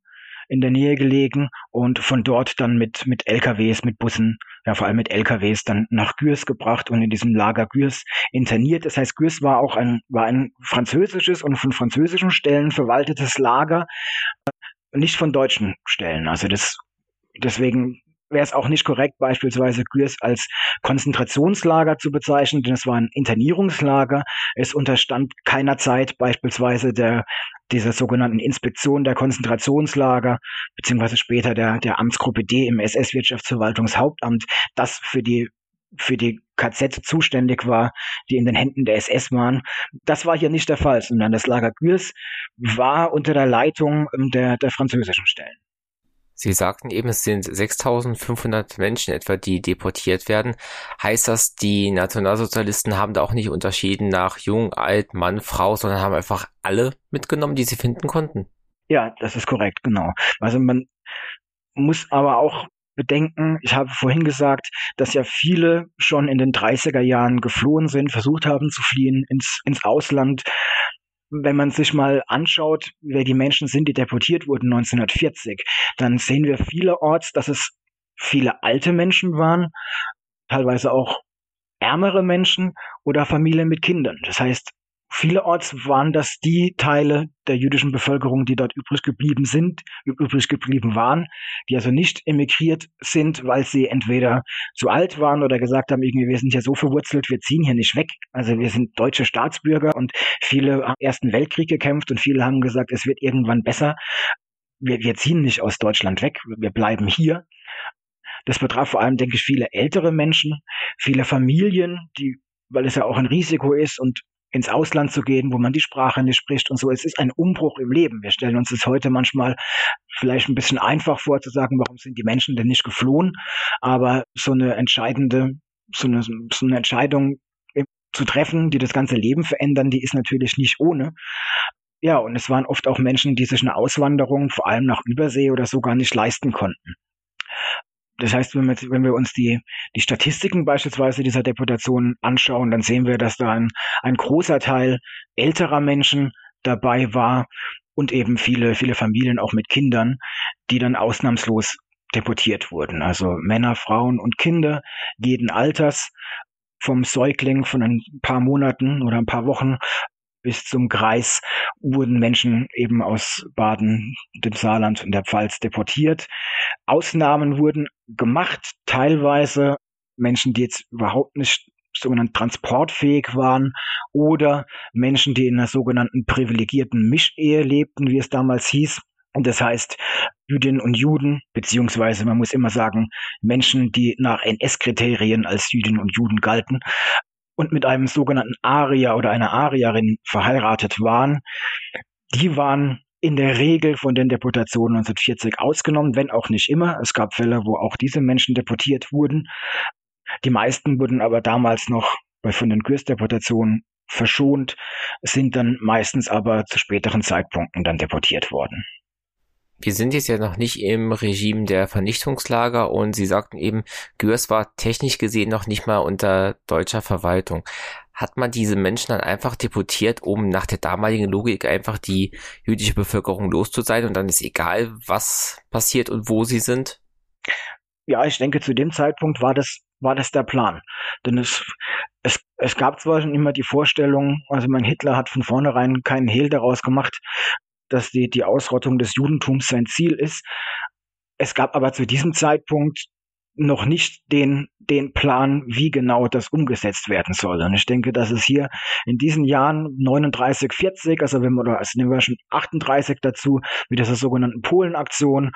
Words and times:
in 0.47 0.61
der 0.61 0.71
Nähe 0.71 0.95
gelegen 0.95 1.49
und 1.71 1.99
von 1.99 2.23
dort 2.23 2.59
dann 2.59 2.77
mit, 2.77 3.05
mit 3.05 3.27
LKWs, 3.27 3.83
mit 3.83 3.97
Bussen, 3.97 4.37
ja 4.65 4.75
vor 4.75 4.87
allem 4.87 4.97
mit 4.97 5.11
LKWs 5.11 5.63
dann 5.63 5.87
nach 5.89 6.15
Gürs 6.15 6.45
gebracht 6.45 6.89
und 6.89 7.01
in 7.01 7.09
diesem 7.09 7.35
Lager 7.35 7.67
Gürs 7.67 8.03
interniert. 8.31 8.85
Das 8.85 8.97
heißt, 8.97 9.15
Gürs 9.15 9.41
war 9.41 9.59
auch 9.59 9.75
ein, 9.75 10.01
war 10.09 10.25
ein 10.25 10.51
französisches 10.61 11.41
und 11.41 11.57
von 11.57 11.71
französischen 11.71 12.31
Stellen 12.31 12.71
verwaltetes 12.71 13.37
Lager, 13.37 13.87
nicht 14.93 15.15
von 15.15 15.31
deutschen 15.31 15.75
Stellen. 15.85 16.27
Also 16.27 16.47
das, 16.47 16.77
deswegen 17.41 18.01
wäre 18.29 18.43
es 18.43 18.53
auch 18.53 18.67
nicht 18.67 18.83
korrekt, 18.83 19.17
beispielsweise 19.19 19.83
Gürs 19.83 20.15
als 20.21 20.47
Konzentrationslager 20.81 21.97
zu 21.97 22.11
bezeichnen, 22.11 22.61
denn 22.61 22.73
es 22.73 22.85
war 22.85 22.95
ein 22.95 23.09
Internierungslager. 23.13 24.23
Es 24.55 24.73
unterstand 24.73 25.33
keiner 25.45 25.77
Zeit 25.77 26.17
beispielsweise 26.17 26.93
der 26.93 27.25
dieser 27.71 27.91
sogenannten 27.91 28.39
Inspektion 28.39 29.03
der 29.03 29.13
Konzentrationslager, 29.13 30.39
beziehungsweise 30.75 31.17
später 31.17 31.53
der, 31.53 31.79
der 31.79 31.99
Amtsgruppe 31.99 32.45
D 32.45 32.67
im 32.67 32.79
SS-Wirtschaftsverwaltungshauptamt, 32.79 34.45
das 34.75 34.99
für 35.03 35.21
die 35.21 35.49
für 35.99 36.17
die 36.17 36.39
KZ 36.57 37.05
zuständig 37.05 37.65
war, 37.65 37.91
die 38.29 38.35
in 38.35 38.45
den 38.45 38.55
Händen 38.55 38.83
der 38.83 38.95
SS 38.95 39.31
waren. 39.31 39.61
Das 40.05 40.25
war 40.25 40.37
hier 40.37 40.49
nicht 40.49 40.67
der 40.69 40.77
Fall, 40.77 41.01
sondern 41.01 41.31
das 41.31 41.47
Lager 41.47 41.71
Gürs 41.71 42.13
war 42.57 43.13
unter 43.13 43.33
der 43.33 43.45
Leitung 43.45 44.07
der, 44.33 44.57
der 44.57 44.71
französischen 44.71 45.25
Stellen. 45.25 45.55
Sie 46.39 46.53
sagten 46.53 46.91
eben, 46.91 47.09
es 47.09 47.23
sind 47.23 47.43
6500 47.43 48.77
Menschen 48.77 49.11
etwa, 49.11 49.37
die 49.37 49.59
deportiert 49.59 50.29
werden. 50.29 50.55
Heißt 51.01 51.27
das, 51.27 51.55
die 51.55 51.89
Nationalsozialisten 51.89 52.95
haben 52.95 53.13
da 53.13 53.23
auch 53.23 53.33
nicht 53.33 53.49
unterschieden 53.49 54.09
nach 54.09 54.37
jung, 54.37 54.71
alt, 54.71 55.15
Mann, 55.15 55.41
Frau, 55.41 55.75
sondern 55.75 55.99
haben 55.99 56.13
einfach 56.13 56.45
alle 56.61 56.91
mitgenommen, 57.09 57.55
die 57.55 57.63
sie 57.63 57.75
finden 57.75 58.07
konnten? 58.07 58.45
Ja, 58.87 59.15
das 59.19 59.35
ist 59.35 59.47
korrekt, 59.47 59.79
genau. 59.81 60.11
Also 60.39 60.59
man 60.59 60.85
muss 61.73 62.05
aber 62.11 62.37
auch 62.37 62.67
bedenken, 62.95 63.57
ich 63.63 63.73
habe 63.73 63.89
vorhin 63.89 64.23
gesagt, 64.23 64.69
dass 64.95 65.15
ja 65.15 65.23
viele 65.23 65.87
schon 65.97 66.27
in 66.27 66.37
den 66.37 66.51
30er 66.51 66.99
Jahren 66.99 67.41
geflohen 67.41 67.87
sind, 67.87 68.11
versucht 68.11 68.45
haben 68.45 68.69
zu 68.69 68.83
fliehen 68.83 69.25
ins, 69.27 69.61
ins 69.65 69.83
Ausland 69.83 70.43
wenn 71.29 71.55
man 71.55 71.71
sich 71.71 71.93
mal 71.93 72.23
anschaut, 72.27 72.91
wer 73.01 73.23
die 73.23 73.33
Menschen 73.33 73.67
sind, 73.67 73.87
die 73.87 73.93
deportiert 73.93 74.47
wurden 74.47 74.71
1940, 74.71 75.63
dann 75.97 76.17
sehen 76.17 76.45
wir 76.45 76.57
vielerorts, 76.57 77.31
dass 77.31 77.47
es 77.47 77.71
viele 78.15 78.63
alte 78.63 78.93
Menschen 78.93 79.33
waren, 79.33 79.67
teilweise 80.47 80.91
auch 80.91 81.21
ärmere 81.79 82.23
Menschen 82.23 82.73
oder 83.03 83.25
Familien 83.25 83.67
mit 83.67 83.81
Kindern. 83.81 84.17
Das 84.23 84.39
heißt, 84.39 84.71
Vielerorts 85.09 85.73
waren 85.87 86.11
das 86.11 86.37
die 86.43 86.75
Teile 86.77 87.27
der 87.47 87.55
jüdischen 87.55 87.91
Bevölkerung, 87.91 88.45
die 88.45 88.55
dort 88.55 88.75
übrig 88.75 89.01
geblieben 89.03 89.45
sind, 89.45 89.81
übrig 90.05 90.47
geblieben 90.47 90.95
waren, 90.95 91.25
die 91.69 91.75
also 91.75 91.91
nicht 91.91 92.21
emigriert 92.25 92.87
sind, 92.99 93.43
weil 93.45 93.63
sie 93.63 93.87
entweder 93.87 94.43
zu 94.75 94.89
alt 94.89 95.17
waren 95.17 95.43
oder 95.43 95.59
gesagt 95.59 95.91
haben, 95.91 96.03
irgendwie, 96.03 96.27
wir 96.27 96.37
sind 96.37 96.53
ja 96.53 96.61
so 96.61 96.75
verwurzelt, 96.75 97.29
wir 97.29 97.39
ziehen 97.39 97.63
hier 97.63 97.73
nicht 97.73 97.95
weg. 97.95 98.09
Also 98.31 98.59
wir 98.59 98.69
sind 98.69 98.99
deutsche 98.99 99.25
Staatsbürger 99.25 99.95
und 99.95 100.11
viele 100.41 100.85
haben 100.85 100.95
Ersten 100.99 101.31
Weltkrieg 101.31 101.69
gekämpft 101.69 102.11
und 102.11 102.19
viele 102.19 102.43
haben 102.43 102.59
gesagt, 102.59 102.91
es 102.91 103.05
wird 103.05 103.21
irgendwann 103.21 103.63
besser. 103.63 103.95
Wir, 104.79 104.99
wir 104.99 105.15
ziehen 105.15 105.41
nicht 105.41 105.61
aus 105.61 105.77
Deutschland 105.77 106.21
weg, 106.21 106.39
wir 106.57 106.71
bleiben 106.71 107.07
hier. 107.07 107.45
Das 108.45 108.59
betraf 108.59 108.89
vor 108.89 109.01
allem, 109.01 109.17
denke 109.17 109.35
ich, 109.35 109.41
viele 109.41 109.67
ältere 109.71 110.11
Menschen, 110.11 110.59
viele 110.97 111.23
Familien, 111.23 112.09
die 112.17 112.39
weil 112.69 112.85
es 112.85 112.95
ja 112.95 113.05
auch 113.05 113.17
ein 113.17 113.25
Risiko 113.27 113.73
ist 113.73 113.99
und 113.99 114.21
ins 114.51 114.69
Ausland 114.69 115.11
zu 115.11 115.21
gehen, 115.21 115.51
wo 115.51 115.57
man 115.57 115.73
die 115.73 115.81
Sprache 115.81 116.23
nicht 116.23 116.37
spricht 116.37 116.71
und 116.71 116.77
so. 116.77 116.89
Es 116.89 117.05
ist 117.05 117.19
ein 117.19 117.31
Umbruch 117.31 117.77
im 117.79 117.91
Leben. 117.91 118.21
Wir 118.23 118.31
stellen 118.31 118.55
uns 118.55 118.69
das 118.69 118.85
heute 118.85 119.09
manchmal 119.09 119.55
vielleicht 120.17 120.49
ein 120.49 120.55
bisschen 120.55 120.77
einfach 120.77 121.19
vor 121.19 121.41
zu 121.41 121.49
sagen, 121.49 121.79
warum 121.79 121.97
sind 121.97 122.17
die 122.17 122.23
Menschen 122.23 122.55
denn 122.55 122.67
nicht 122.67 122.83
geflohen? 122.83 123.33
Aber 123.81 124.23
so 124.33 124.53
eine 124.53 124.75
entscheidende, 124.75 125.51
so 125.93 126.07
eine, 126.07 126.21
so 126.23 126.65
eine 126.65 126.77
Entscheidung 126.77 127.39
zu 128.13 128.25
treffen, 128.25 128.69
die 128.69 128.79
das 128.79 128.93
ganze 128.93 129.15
Leben 129.15 129.43
verändern, 129.43 129.89
die 129.89 130.01
ist 130.01 130.13
natürlich 130.13 130.57
nicht 130.57 130.79
ohne. 130.79 131.13
Ja, 132.01 132.17
und 132.17 132.35
es 132.35 132.49
waren 132.49 132.65
oft 132.65 132.87
auch 132.87 132.99
Menschen, 132.99 133.35
die 133.35 133.45
sich 133.45 133.61
eine 133.61 133.75
Auswanderung, 133.75 134.49
vor 134.49 134.67
allem 134.67 134.85
nach 134.85 135.01
Übersee 135.05 135.51
oder 135.51 135.65
so, 135.65 135.81
gar 135.81 135.95
nicht 135.95 136.13
leisten 136.13 136.51
konnten. 136.51 136.95
Das 138.17 138.33
heißt, 138.33 138.55
wenn 138.55 138.67
wir, 138.67 138.75
wenn 138.89 139.03
wir 139.03 139.13
uns 139.13 139.33
die, 139.33 139.59
die 139.95 140.01
Statistiken 140.01 140.65
beispielsweise 140.65 141.23
dieser 141.23 141.43
Deportation 141.43 142.15
anschauen, 142.21 142.71
dann 142.71 142.81
sehen 142.81 143.05
wir, 143.05 143.17
dass 143.17 143.37
da 143.37 143.51
ein, 143.51 143.69
ein 144.01 144.15
großer 144.15 144.59
Teil 144.59 144.99
älterer 145.35 145.79
Menschen 145.79 146.31
dabei 146.63 147.13
war 147.13 147.47
und 147.95 148.11
eben 148.11 148.37
viele, 148.37 148.75
viele 148.75 148.95
Familien 148.95 149.39
auch 149.39 149.53
mit 149.53 149.69
Kindern, 149.69 150.17
die 150.69 150.79
dann 150.79 150.95
ausnahmslos 150.95 151.77
deportiert 152.15 152.71
wurden. 152.71 153.01
Also 153.01 153.35
Männer, 153.39 153.75
Frauen 153.75 154.19
und 154.19 154.37
Kinder 154.37 154.81
jeden 155.17 155.49
Alters, 155.49 156.09
vom 156.79 157.03
Säugling 157.03 157.65
von 157.65 157.81
ein 157.81 158.01
paar 158.21 158.39
Monaten 158.39 159.01
oder 159.01 159.17
ein 159.17 159.25
paar 159.25 159.45
Wochen 159.45 159.77
bis 160.47 160.63
zum 160.63 160.87
Kreis 160.87 161.41
wurden 161.81 162.19
Menschen 162.19 162.69
eben 162.73 163.01
aus 163.01 163.45
Baden, 163.53 164.15
dem 164.33 164.53
Saarland 164.53 165.03
und 165.03 165.11
der 165.11 165.25
Pfalz 165.25 165.59
deportiert. 165.59 166.27
Ausnahmen 166.85 167.57
wurden 167.57 167.89
gemacht, 168.07 168.71
teilweise 168.85 169.75
Menschen, 170.15 170.53
die 170.53 170.61
jetzt 170.61 170.85
überhaupt 170.89 171.35
nicht 171.35 171.69
sogenannt 171.93 172.33
transportfähig 172.33 173.35
waren 173.35 173.73
oder 174.13 174.65
Menschen, 174.93 175.33
die 175.33 175.47
in 175.47 175.59
einer 175.59 175.67
sogenannten 175.67 176.23
privilegierten 176.25 177.09
Mischehe 177.09 177.61
lebten, 177.61 178.09
wie 178.09 178.19
es 178.19 178.29
damals 178.29 178.69
hieß. 178.69 179.01
Und 179.33 179.47
das 179.47 179.59
heißt, 179.59 179.97
Jüdinnen 180.47 180.79
und 180.79 180.95
Juden, 180.95 181.41
beziehungsweise 181.51 182.23
man 182.23 182.37
muss 182.37 182.53
immer 182.53 182.69
sagen, 182.69 183.09
Menschen, 183.41 183.91
die 183.91 184.15
nach 184.17 184.41
NS-Kriterien 184.43 185.45
als 185.45 185.73
Jüdinnen 185.73 185.99
und 185.99 186.15
Juden 186.15 186.37
galten 186.37 186.79
und 187.57 187.71
mit 187.71 187.85
einem 187.85 188.07
sogenannten 188.07 188.53
Arier 188.61 189.17
oder 189.17 189.31
einer 189.31 189.51
Arierin 189.51 190.17
verheiratet 190.23 190.99
waren, 191.01 191.41
die 192.33 192.55
waren 192.55 193.01
in 193.19 193.35
der 193.35 193.57
Regel 193.57 193.97
von 193.97 194.13
den 194.13 194.29
Deportationen 194.29 194.97
1940 194.97 195.59
ausgenommen, 195.59 196.15
wenn 196.15 196.29
auch 196.29 196.49
nicht 196.49 196.69
immer. 196.69 196.99
Es 197.01 197.13
gab 197.13 197.33
Fälle, 197.33 197.61
wo 197.65 197.75
auch 197.75 197.97
diese 197.97 198.21
Menschen 198.21 198.53
deportiert 198.53 199.11
wurden. 199.11 199.47
Die 200.45 200.51
meisten 200.51 200.99
wurden 200.99 201.19
aber 201.19 201.41
damals 201.41 201.89
noch 201.89 202.15
bei 202.43 202.51
von 202.51 202.69
den 202.69 202.83
Kursdeportationen 202.83 203.81
verschont, 204.07 204.75
sind 205.23 205.55
dann 205.55 205.77
meistens 205.81 206.29
aber 206.29 206.65
zu 206.65 206.77
späteren 206.77 207.21
Zeitpunkten 207.21 207.83
dann 207.83 207.97
deportiert 207.97 208.51
worden. 208.51 208.85
Wir 209.79 209.93
sind 209.93 210.13
jetzt 210.13 210.27
ja 210.27 210.37
noch 210.37 210.57
nicht 210.57 210.81
im 210.81 211.11
Regime 211.11 211.65
der 211.65 211.87
Vernichtungslager 211.87 212.91
und 212.91 213.15
Sie 213.15 213.25
sagten 213.25 213.57
eben, 213.57 213.83
Gürs 214.17 214.49
war 214.49 214.75
technisch 214.75 215.17
gesehen 215.17 215.49
noch 215.49 215.67
nicht 215.67 215.85
mal 215.85 215.99
unter 215.99 216.57
deutscher 216.65 217.01
Verwaltung. 217.01 217.63
Hat 218.13 218.37
man 218.37 218.49
diese 218.49 218.75
Menschen 218.75 219.09
dann 219.09 219.21
einfach 219.21 219.55
deportiert, 219.55 220.23
um 220.23 220.49
nach 220.49 220.65
der 220.65 220.79
damaligen 220.79 221.29
Logik 221.29 221.65
einfach 221.65 221.99
die 221.99 222.31
jüdische 222.65 222.95
Bevölkerung 222.95 223.51
los 223.51 223.69
zu 223.69 223.81
sein 223.81 224.05
und 224.05 224.15
dann 224.15 224.27
ist 224.27 224.41
egal, 224.41 224.95
was 225.05 225.61
passiert 225.69 226.09
und 226.09 226.27
wo 226.27 226.43
sie 226.43 226.59
sind? 226.59 226.99
Ja, 228.07 228.25
ich 228.25 228.39
denke, 228.39 228.59
zu 228.59 228.73
dem 228.73 228.91
Zeitpunkt 228.91 229.41
war 229.41 229.53
das 229.53 229.81
war 229.99 230.15
das 230.15 230.31
der 230.31 230.43
Plan. 230.43 230.81
Denn 231.25 231.37
es, 231.37 231.65
es, 232.23 232.39
es 232.57 232.75
gab 232.75 232.99
zwar 232.99 233.21
schon 233.21 233.33
immer 233.33 233.53
die 233.53 233.63
Vorstellung, 233.63 234.43
also 234.49 234.67
mein 234.69 234.83
Hitler 234.83 235.15
hat 235.15 235.29
von 235.29 235.43
vornherein 235.43 236.03
keinen 236.03 236.27
Hehl 236.27 236.49
daraus 236.49 236.81
gemacht, 236.81 237.19
dass 237.89 238.11
die, 238.11 238.29
die 238.29 238.43
Ausrottung 238.43 238.97
des 238.97 239.15
Judentums 239.15 239.67
sein 239.67 239.85
Ziel 239.85 240.13
ist. 240.13 240.45
Es 241.37 241.53
gab 241.53 241.75
aber 241.75 241.93
zu 241.93 242.05
diesem 242.05 242.33
Zeitpunkt 242.33 243.07
noch 243.57 243.85
nicht 243.85 244.21
den, 244.31 244.67
den 244.77 245.13
Plan, 245.13 245.63
wie 245.65 245.89
genau 245.89 246.27
das 246.27 246.49
umgesetzt 246.49 247.09
werden 247.09 247.33
soll. 247.33 247.61
Und 247.61 247.73
ich 247.73 247.85
denke, 247.85 248.13
dass 248.13 248.31
es 248.31 248.45
hier 248.45 248.69
in 249.05 249.17
diesen 249.17 249.43
Jahren 249.43 249.95
39, 249.97 250.71
40, 250.71 251.21
also 251.21 251.41
wenn 251.41 251.53
wir, 251.53 251.61
oder 251.61 251.79
also 251.79 251.91
nehmen 251.95 252.11
wir 252.11 252.21
schon 252.21 252.37
38 252.51 253.17
dazu, 253.21 253.59
mit 253.89 253.99
dieser 253.99 254.15
sogenannten 254.15 254.61
Polenaktion, 254.61 255.51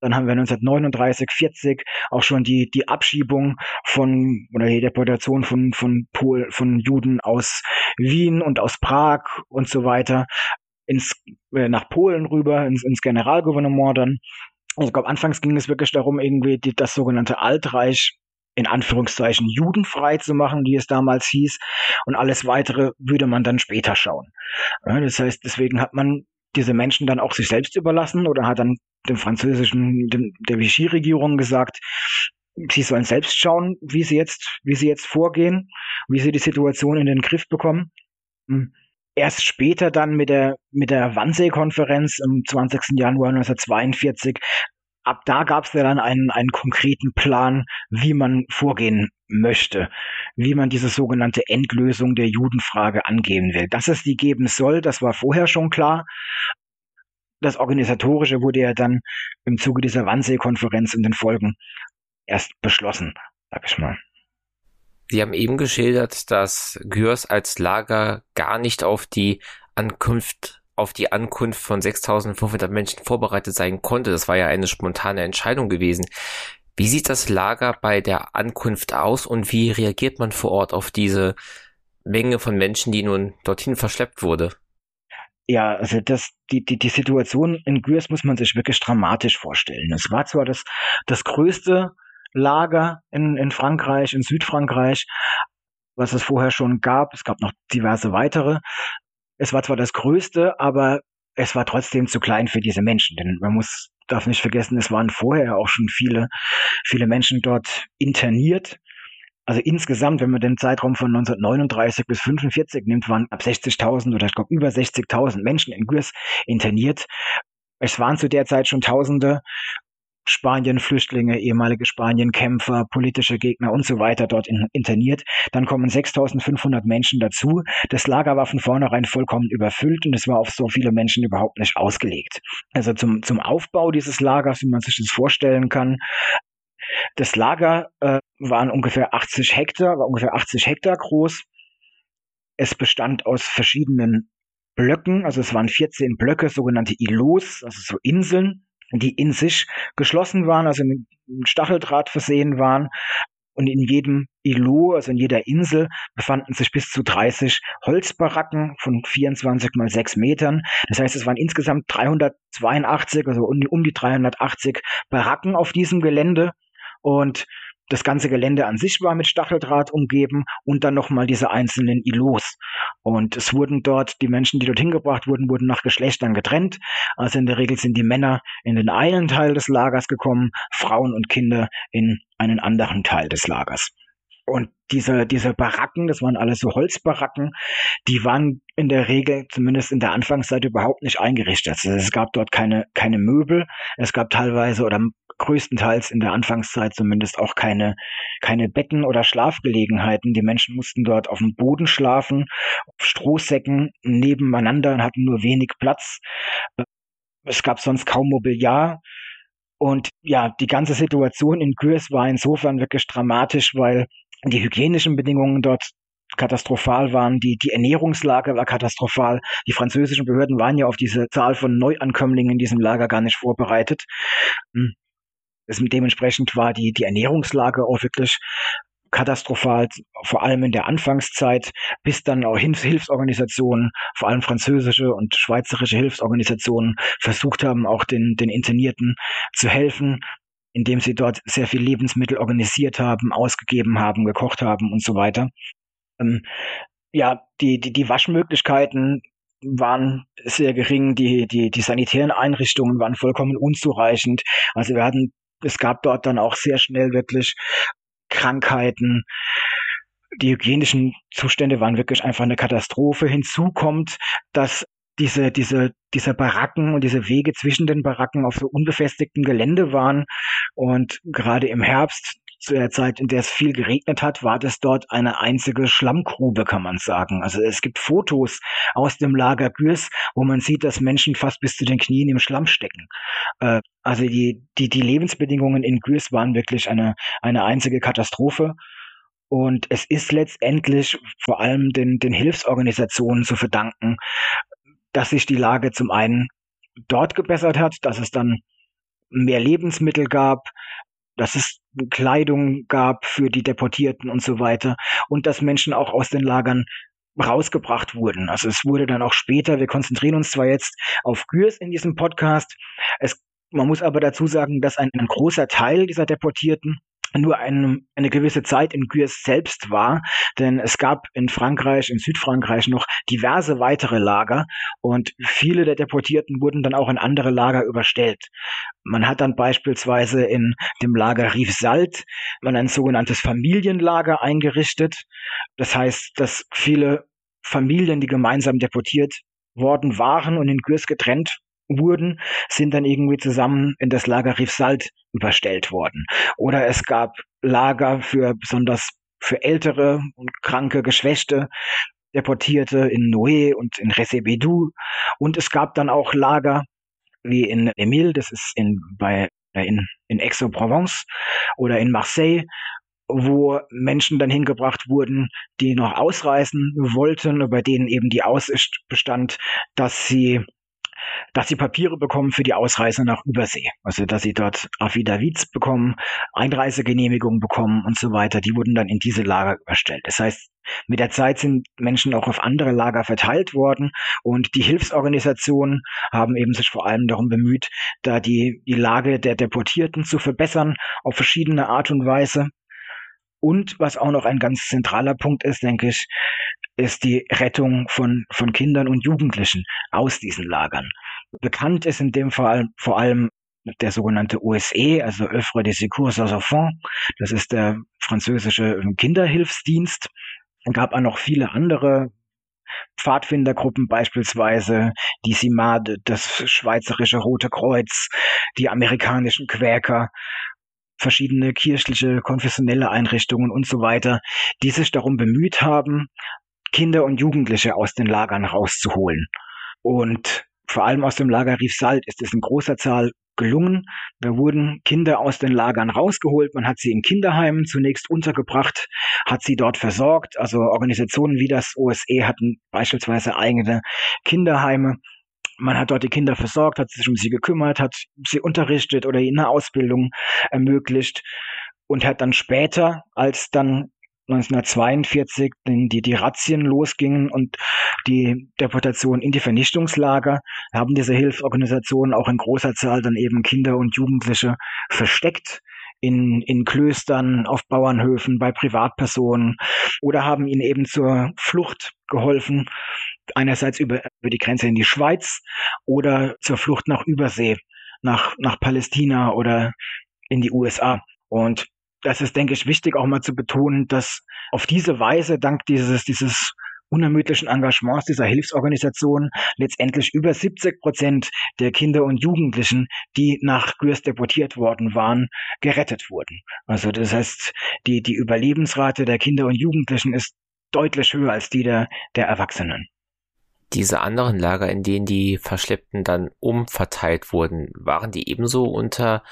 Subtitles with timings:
[0.00, 5.72] dann haben wir 1939, 40 auch schon die, die Abschiebung von, oder die Deportation von,
[5.74, 7.62] von Pol, von Juden aus
[7.98, 10.26] Wien und aus Prag und so weiter
[10.92, 11.12] ins,
[11.54, 14.18] äh, nach Polen rüber, ins, ins Generalgouvernement dann.
[14.80, 18.18] Ich glaube, anfangs ging es wirklich darum, irgendwie die, das sogenannte Altreich
[18.54, 21.58] in Anführungszeichen judenfrei zu machen, wie es damals hieß.
[22.06, 24.26] Und alles weitere würde man dann später schauen.
[24.86, 26.22] Ja, das heißt, deswegen hat man
[26.54, 28.76] diese Menschen dann auch sich selbst überlassen oder hat dann
[29.08, 31.78] dem französischen, dem, der Vichy-Regierung gesagt,
[32.70, 35.70] sie sollen selbst schauen, wie sie jetzt, wie sie jetzt vorgehen,
[36.08, 37.90] wie sie die Situation in den Griff bekommen.
[38.48, 38.74] Hm
[39.14, 42.80] erst später dann mit der, mit der Wannsee-Konferenz am 20.
[42.98, 44.38] Januar 1942,
[45.04, 49.88] ab da gab es ja dann einen, einen konkreten Plan, wie man vorgehen möchte,
[50.36, 53.66] wie man diese sogenannte Endlösung der Judenfrage angehen will.
[53.68, 56.04] Dass es die geben soll, das war vorher schon klar.
[57.40, 59.00] Das Organisatorische wurde ja dann
[59.44, 61.54] im Zuge dieser Wannsee-Konferenz und den Folgen
[62.26, 63.14] erst beschlossen,
[63.50, 63.98] sag ich mal.
[65.12, 69.42] Sie haben eben geschildert, dass Gürs als Lager gar nicht auf die
[69.74, 74.10] Ankunft auf die Ankunft von 6500 Menschen vorbereitet sein konnte.
[74.10, 76.06] Das war ja eine spontane Entscheidung gewesen.
[76.78, 80.90] Wie sieht das Lager bei der Ankunft aus und wie reagiert man vor Ort auf
[80.90, 81.34] diese
[82.04, 84.54] Menge von Menschen, die nun dorthin verschleppt wurde?
[85.46, 89.92] Ja, also das, die, die, die Situation in Gürs muss man sich wirklich dramatisch vorstellen.
[89.92, 90.64] Es war zwar das,
[91.04, 91.92] das größte
[92.34, 95.06] Lager in, in Frankreich, in Südfrankreich,
[95.96, 97.14] was es vorher schon gab.
[97.14, 98.58] Es gab noch diverse weitere.
[99.38, 101.00] Es war zwar das größte, aber
[101.34, 104.90] es war trotzdem zu klein für diese Menschen, denn man muss darf nicht vergessen, es
[104.90, 106.28] waren vorher auch schon viele
[106.84, 108.78] viele Menschen dort interniert.
[109.44, 114.26] Also insgesamt, wenn man den Zeitraum von 1939 bis 45 nimmt, waren ab 60.000 oder
[114.26, 116.12] ich glaube über 60.000 Menschen in Gürs
[116.46, 117.06] interniert.
[117.80, 119.40] Es waren zu der Zeit schon Tausende
[120.24, 125.22] Spanien-Flüchtlinge, ehemalige Spanien-Kämpfer, politische Gegner und so weiter dort in, interniert.
[125.52, 127.62] Dann kommen 6500 Menschen dazu.
[127.88, 131.58] Das Lager war von vornherein vollkommen überfüllt und es war auf so viele Menschen überhaupt
[131.58, 132.40] nicht ausgelegt.
[132.72, 135.98] Also zum, zum Aufbau dieses Lagers, wie man sich das vorstellen kann,
[137.16, 141.44] das Lager äh, waren ungefähr 80 Hektar, war ungefähr 80 Hektar groß.
[142.56, 144.30] Es bestand aus verschiedenen
[144.74, 148.66] Blöcken, also es waren 14 Blöcke, sogenannte Ilos, also so Inseln,
[149.00, 151.00] die in sich geschlossen waren, also mit
[151.48, 152.88] Stacheldraht versehen waren.
[153.54, 159.02] Und in jedem Ilo, also in jeder Insel, befanden sich bis zu 30 Holzbaracken von
[159.06, 160.62] 24 mal 6 Metern.
[160.88, 166.52] Das heißt, es waren insgesamt 382, also um die 380 Baracken auf diesem Gelände.
[167.02, 167.46] Und
[167.92, 172.56] das ganze Gelände an sich war mit Stacheldraht umgeben und dann nochmal diese einzelnen Ilos.
[173.02, 176.78] Und es wurden dort, die Menschen, die dorthin gebracht wurden, wurden nach Geschlechtern getrennt.
[177.16, 181.12] Also in der Regel sind die Männer in den einen Teil des Lagers gekommen, Frauen
[181.12, 183.90] und Kinder in einen anderen Teil des Lagers.
[184.44, 187.52] Und diese, diese Baracken, das waren alles so Holzbaracken,
[188.08, 191.74] die waren in der Regel, zumindest in der Anfangszeit, überhaupt nicht eingerichtet.
[191.84, 193.66] Also es gab dort keine, keine Möbel.
[193.96, 195.00] Es gab teilweise oder
[195.38, 197.94] größtenteils in der Anfangszeit zumindest auch keine,
[198.40, 200.32] keine Betten oder Schlafgelegenheiten.
[200.32, 202.46] Die Menschen mussten dort auf dem Boden schlafen,
[202.86, 206.18] auf Strohsäcken nebeneinander und hatten nur wenig Platz.
[207.44, 209.00] Es gab sonst kaum Mobiliar.
[209.78, 214.06] Und ja, die ganze Situation in Gürs war insofern wirklich dramatisch, weil
[214.44, 215.82] die hygienischen Bedingungen dort
[216.36, 219.40] katastrophal waren, die, die Ernährungslage war katastrophal.
[219.66, 223.36] Die französischen Behörden waren ja auf diese Zahl von Neuankömmlingen in diesem Lager gar nicht
[223.36, 224.04] vorbereitet.
[224.74, 224.94] Hm.
[225.68, 228.38] Dementsprechend war die, die Ernährungslage auch wirklich
[229.10, 229.88] katastrophal,
[230.24, 231.70] vor allem in der Anfangszeit,
[232.02, 238.48] bis dann auch Hilfsorganisationen, vor allem französische und schweizerische Hilfsorganisationen, versucht haben, auch den, den
[238.48, 239.14] Internierten
[239.54, 240.20] zu helfen,
[240.72, 245.48] indem sie dort sehr viel Lebensmittel organisiert haben, ausgegeben haben, gekocht haben und so weiter.
[246.20, 246.42] Ähm,
[247.12, 249.22] ja, die, die, die Waschmöglichkeiten
[249.64, 254.42] waren sehr gering, die, die, die sanitären Einrichtungen waren vollkommen unzureichend.
[254.74, 255.32] Also wir hatten,
[255.62, 257.54] es gab dort dann auch sehr schnell wirklich
[258.28, 259.22] Krankheiten.
[260.40, 263.28] Die hygienischen Zustände waren wirklich einfach eine Katastrophe.
[263.28, 264.16] Hinzu kommt,
[264.52, 264.84] dass
[265.18, 270.24] diese, diese, diese Baracken und diese Wege zwischen den Baracken auf so unbefestigtem Gelände waren.
[270.74, 274.78] Und gerade im Herbst, zu der Zeit, in der es viel geregnet hat, war das
[274.78, 277.42] dort eine einzige Schlammgrube, kann man sagen.
[277.42, 278.60] Also es gibt Fotos
[278.94, 282.38] aus dem Lager Gürs, wo man sieht, dass Menschen fast bis zu den Knien im
[282.38, 283.08] Schlamm stecken.
[283.58, 288.74] Äh, also die, die, die Lebensbedingungen in Gürs waren wirklich eine, eine einzige Katastrophe.
[289.48, 294.16] Und es ist letztendlich vor allem den, den Hilfsorganisationen zu verdanken,
[295.12, 296.48] dass sich die Lage zum einen
[297.08, 298.58] dort gebessert hat, dass es dann
[299.30, 300.68] mehr Lebensmittel gab,
[301.36, 301.78] dass es
[302.10, 304.96] Kleidung gab für die Deportierten und so weiter
[305.28, 306.84] und dass Menschen auch aus den Lagern
[307.42, 308.50] rausgebracht wurden.
[308.50, 310.94] Also es wurde dann auch später, wir konzentrieren uns zwar jetzt
[311.24, 312.76] auf Gürs in diesem Podcast,
[313.20, 316.98] es, man muss aber dazu sagen, dass ein, ein großer Teil dieser Deportierten
[317.34, 320.22] nur eine, eine gewisse Zeit in Gürs selbst war,
[320.58, 324.66] denn es gab in Frankreich, in Südfrankreich noch diverse weitere Lager
[325.00, 328.48] und viele der Deportierten wurden dann auch in andere Lager überstellt.
[329.04, 332.24] Man hat dann beispielsweise in dem Lager Riefsalt
[332.60, 335.22] man ein sogenanntes Familienlager eingerichtet.
[335.76, 337.24] Das heißt, dass viele
[337.64, 339.40] Familien, die gemeinsam deportiert
[339.74, 341.58] worden waren und in Gürs getrennt
[341.98, 346.24] wurden, sind dann irgendwie zusammen in das Lager Riefsalt überstellt worden.
[346.56, 351.68] Oder es gab Lager für besonders für ältere und kranke, geschwächte
[352.34, 354.90] Deportierte in Noé und in Recebedou.
[355.38, 356.84] Und es gab dann auch Lager
[357.42, 361.24] wie in Emile, das ist in, bei, äh, in, in Aix-en-Provence
[361.76, 362.64] oder in Marseille,
[363.28, 365.48] wo Menschen dann hingebracht wurden,
[365.80, 369.58] die noch ausreisen wollten, bei denen eben die Aussicht bestand,
[369.94, 370.64] dass sie
[371.52, 373.88] dass sie Papiere bekommen für die Ausreise nach Übersee.
[374.02, 376.16] Also dass sie dort Affidavits bekommen,
[376.52, 378.60] Einreisegenehmigungen bekommen und so weiter.
[378.60, 380.22] Die wurden dann in diese Lager überstellt.
[380.24, 380.70] Das heißt,
[381.06, 384.10] mit der Zeit sind Menschen auch auf andere Lager verteilt worden
[384.42, 386.00] und die Hilfsorganisationen
[386.32, 387.88] haben eben sich vor allem darum bemüht,
[388.22, 392.68] da die, die Lage der Deportierten zu verbessern auf verschiedene Art und Weise.
[393.60, 396.26] Und was auch noch ein ganz zentraler Punkt ist, denke ich,
[396.96, 401.08] ist die Rettung von, von Kindern und Jugendlichen aus diesen Lagern.
[401.60, 403.50] Bekannt ist in dem Fall vor allem
[404.00, 406.92] der sogenannte OSE, also Œuvre des Secours aux Enfants.
[407.38, 410.28] Das ist der französische Kinderhilfsdienst.
[410.84, 412.30] Es gab auch noch viele andere
[413.18, 415.12] Pfadfindergruppen beispielsweise,
[415.44, 418.28] die SIMAD, das Schweizerische Rote Kreuz,
[418.78, 420.28] die amerikanischen Quäker,
[421.18, 424.40] verschiedene kirchliche, konfessionelle Einrichtungen und so weiter,
[424.82, 426.26] die sich darum bemüht haben,
[426.92, 429.46] Kinder und Jugendliche aus den Lagern rauszuholen.
[430.02, 434.04] Und vor allem aus dem Lager Riefsalt ist es in großer Zahl gelungen.
[434.40, 436.74] Da wurden Kinder aus den Lagern rausgeholt.
[436.74, 439.08] Man hat sie in Kinderheimen zunächst untergebracht,
[439.46, 440.58] hat sie dort versorgt.
[440.58, 444.00] Also Organisationen wie das OSE hatten beispielsweise eigene
[444.44, 445.16] Kinderheime.
[445.78, 448.14] Man hat dort die Kinder versorgt, hat sich um sie gekümmert, hat
[448.46, 450.30] sie unterrichtet oder ihnen eine Ausbildung
[450.70, 451.42] ermöglicht
[452.06, 454.12] und hat dann später, als dann
[454.48, 457.76] 1942 die, die Razzien losgingen und
[458.26, 460.60] die Deportation in die Vernichtungslager,
[460.92, 464.76] haben diese Hilfsorganisationen auch in großer Zahl dann eben Kinder und Jugendliche
[465.10, 465.80] versteckt
[466.20, 469.76] in, in Klöstern, auf Bauernhöfen, bei Privatpersonen
[470.22, 472.88] oder haben ihnen eben zur Flucht geholfen,
[473.54, 475.60] einerseits über, über die Grenze in die Schweiz
[476.06, 477.76] oder zur Flucht nach Übersee,
[478.22, 479.92] nach, nach Palästina oder
[480.48, 481.20] in die USA.
[481.48, 481.86] Und
[482.22, 486.24] das ist, denke ich, wichtig auch mal zu betonen, dass auf diese Weise, dank dieses,
[486.24, 486.72] dieses
[487.12, 493.06] unermüdlichen Engagements dieser Hilfsorganisation letztendlich über 70 Prozent der Kinder und Jugendlichen,
[493.36, 495.48] die nach Gürs deportiert worden waren,
[495.82, 496.60] gerettet wurden.
[496.86, 497.72] Also das heißt,
[498.06, 500.54] die, die Überlebensrate der Kinder und Jugendlichen ist
[500.90, 503.06] deutlich höher als die der, der Erwachsenen.
[503.92, 509.42] Diese anderen Lager, in denen die Verschleppten dann umverteilt wurden, waren die ebenso unter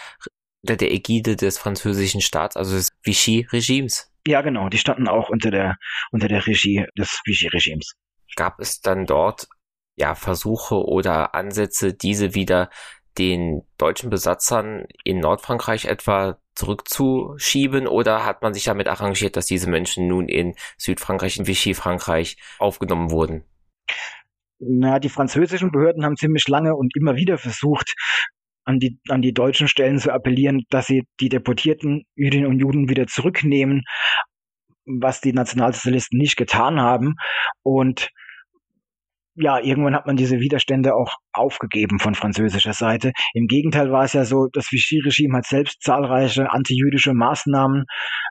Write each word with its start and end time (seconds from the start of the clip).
der 0.62 0.92
Ägide 0.92 1.36
des 1.36 1.58
französischen 1.58 2.20
Staats, 2.20 2.56
also 2.56 2.76
des 2.76 2.88
Vichy-Regimes? 3.02 4.10
Ja, 4.26 4.42
genau, 4.42 4.68
die 4.68 4.78
standen 4.78 5.08
auch 5.08 5.30
unter 5.30 5.50
der, 5.50 5.76
unter 6.10 6.28
der 6.28 6.46
Regie 6.46 6.86
des 6.98 7.20
Vichy-Regimes. 7.24 7.94
Gab 8.36 8.60
es 8.60 8.80
dann 8.80 9.06
dort 9.06 9.48
ja 9.96 10.14
Versuche 10.14 10.76
oder 10.76 11.34
Ansätze, 11.34 11.94
diese 11.94 12.34
wieder 12.34 12.70
den 13.18 13.62
deutschen 13.76 14.10
Besatzern 14.10 14.86
in 15.04 15.18
Nordfrankreich 15.18 15.86
etwa 15.86 16.38
zurückzuschieben 16.54 17.86
oder 17.86 18.24
hat 18.24 18.42
man 18.42 18.54
sich 18.54 18.64
damit 18.64 18.86
arrangiert, 18.86 19.36
dass 19.36 19.46
diese 19.46 19.68
Menschen 19.68 20.06
nun 20.06 20.28
in 20.28 20.54
Südfrankreich, 20.78 21.38
in 21.38 21.46
Vichy-Frankreich 21.46 22.36
aufgenommen 22.58 23.10
wurden? 23.10 23.44
Na, 24.58 24.98
die 24.98 25.08
französischen 25.08 25.72
Behörden 25.72 26.04
haben 26.04 26.16
ziemlich 26.16 26.46
lange 26.46 26.74
und 26.76 26.94
immer 26.94 27.16
wieder 27.16 27.38
versucht, 27.38 27.94
an 28.70 28.78
die, 28.78 28.98
an 29.08 29.22
die 29.22 29.32
deutschen 29.32 29.68
Stellen 29.68 29.98
zu 29.98 30.12
appellieren, 30.12 30.62
dass 30.70 30.86
sie 30.86 31.02
die 31.20 31.28
deportierten 31.28 32.04
Jüdinnen 32.14 32.46
und 32.46 32.58
Juden 32.58 32.88
wieder 32.88 33.06
zurücknehmen, 33.06 33.82
was 34.86 35.20
die 35.20 35.32
Nationalsozialisten 35.32 36.18
nicht 36.18 36.36
getan 36.36 36.80
haben. 36.80 37.14
Und 37.62 38.10
ja, 39.34 39.58
irgendwann 39.58 39.94
hat 39.94 40.06
man 40.06 40.16
diese 40.16 40.40
Widerstände 40.40 40.94
auch 40.94 41.14
aufgegeben 41.32 41.98
von 41.98 42.14
französischer 42.14 42.72
Seite. 42.72 43.12
Im 43.34 43.46
Gegenteil 43.46 43.90
war 43.90 44.04
es 44.04 44.12
ja 44.12 44.24
so, 44.24 44.48
das 44.52 44.70
Vichy-Regime 44.70 45.38
hat 45.38 45.46
selbst 45.46 45.82
zahlreiche 45.82 46.50
antijüdische 46.50 47.14
Maßnahmen 47.14 47.84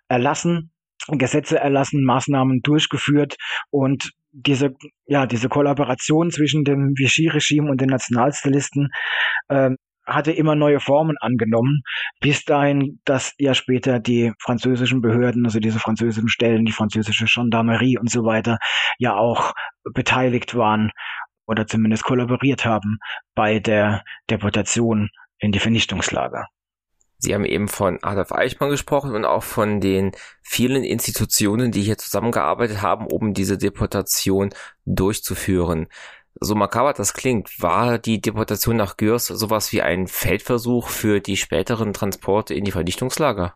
erlassen, 0.07 0.71
Gesetze 1.07 1.57
erlassen, 1.57 2.03
Maßnahmen 2.03 2.61
durchgeführt 2.61 3.35
und 3.71 4.11
diese, 4.31 4.75
ja, 5.07 5.25
diese 5.25 5.49
Kollaboration 5.49 6.29
zwischen 6.29 6.63
dem 6.63 6.93
Vichy-Regime 6.95 7.69
und 7.69 7.81
den 7.81 7.89
Nationalsozialisten 7.89 8.89
äh, 9.47 9.71
hatte 10.09 10.31
immer 10.31 10.55
neue 10.55 10.79
Formen 10.79 11.17
angenommen, 11.19 11.81
bis 12.19 12.43
dahin, 12.45 12.99
dass 13.05 13.33
ja 13.37 13.53
später 13.53 13.99
die 13.99 14.33
französischen 14.39 15.01
Behörden, 15.01 15.45
also 15.45 15.59
diese 15.59 15.79
französischen 15.79 16.29
Stellen, 16.29 16.65
die 16.65 16.71
französische 16.71 17.25
Gendarmerie 17.25 17.97
und 17.97 18.09
so 18.09 18.25
weiter, 18.25 18.57
ja 18.97 19.15
auch 19.15 19.53
beteiligt 19.93 20.55
waren 20.55 20.91
oder 21.45 21.67
zumindest 21.67 22.03
kollaboriert 22.03 22.65
haben 22.65 22.97
bei 23.35 23.59
der 23.59 24.03
Deportation 24.29 25.09
in 25.39 25.51
die 25.51 25.59
Vernichtungslager. 25.59 26.47
Sie 27.21 27.33
haben 27.33 27.43
eben 27.43 27.67
von 27.67 28.01
Adolf 28.01 28.31
Eichmann 28.31 28.69
gesprochen 28.69 29.13
und 29.13 29.25
auch 29.25 29.43
von 29.43 29.81
den 29.81 30.13
vielen 30.41 30.85
Institutionen, 30.85 31.71
die 31.71 31.81
hier 31.81 31.97
zusammengearbeitet 31.97 32.81
haben, 32.81 33.07
um 33.07 33.33
diese 33.33 33.57
Deportation 33.57 34.51
durchzuführen 34.85 35.87
so 36.39 36.55
makaber 36.55 36.93
das 36.93 37.13
klingt, 37.13 37.61
war 37.61 37.97
die 37.97 38.21
Deportation 38.21 38.75
nach 38.75 38.97
Gürs 38.97 39.27
sowas 39.27 39.71
wie 39.73 39.81
ein 39.81 40.07
Feldversuch 40.07 40.87
für 40.87 41.19
die 41.19 41.37
späteren 41.37 41.93
Transporte 41.93 42.53
in 42.53 42.63
die 42.63 42.71
Vernichtungslager? 42.71 43.55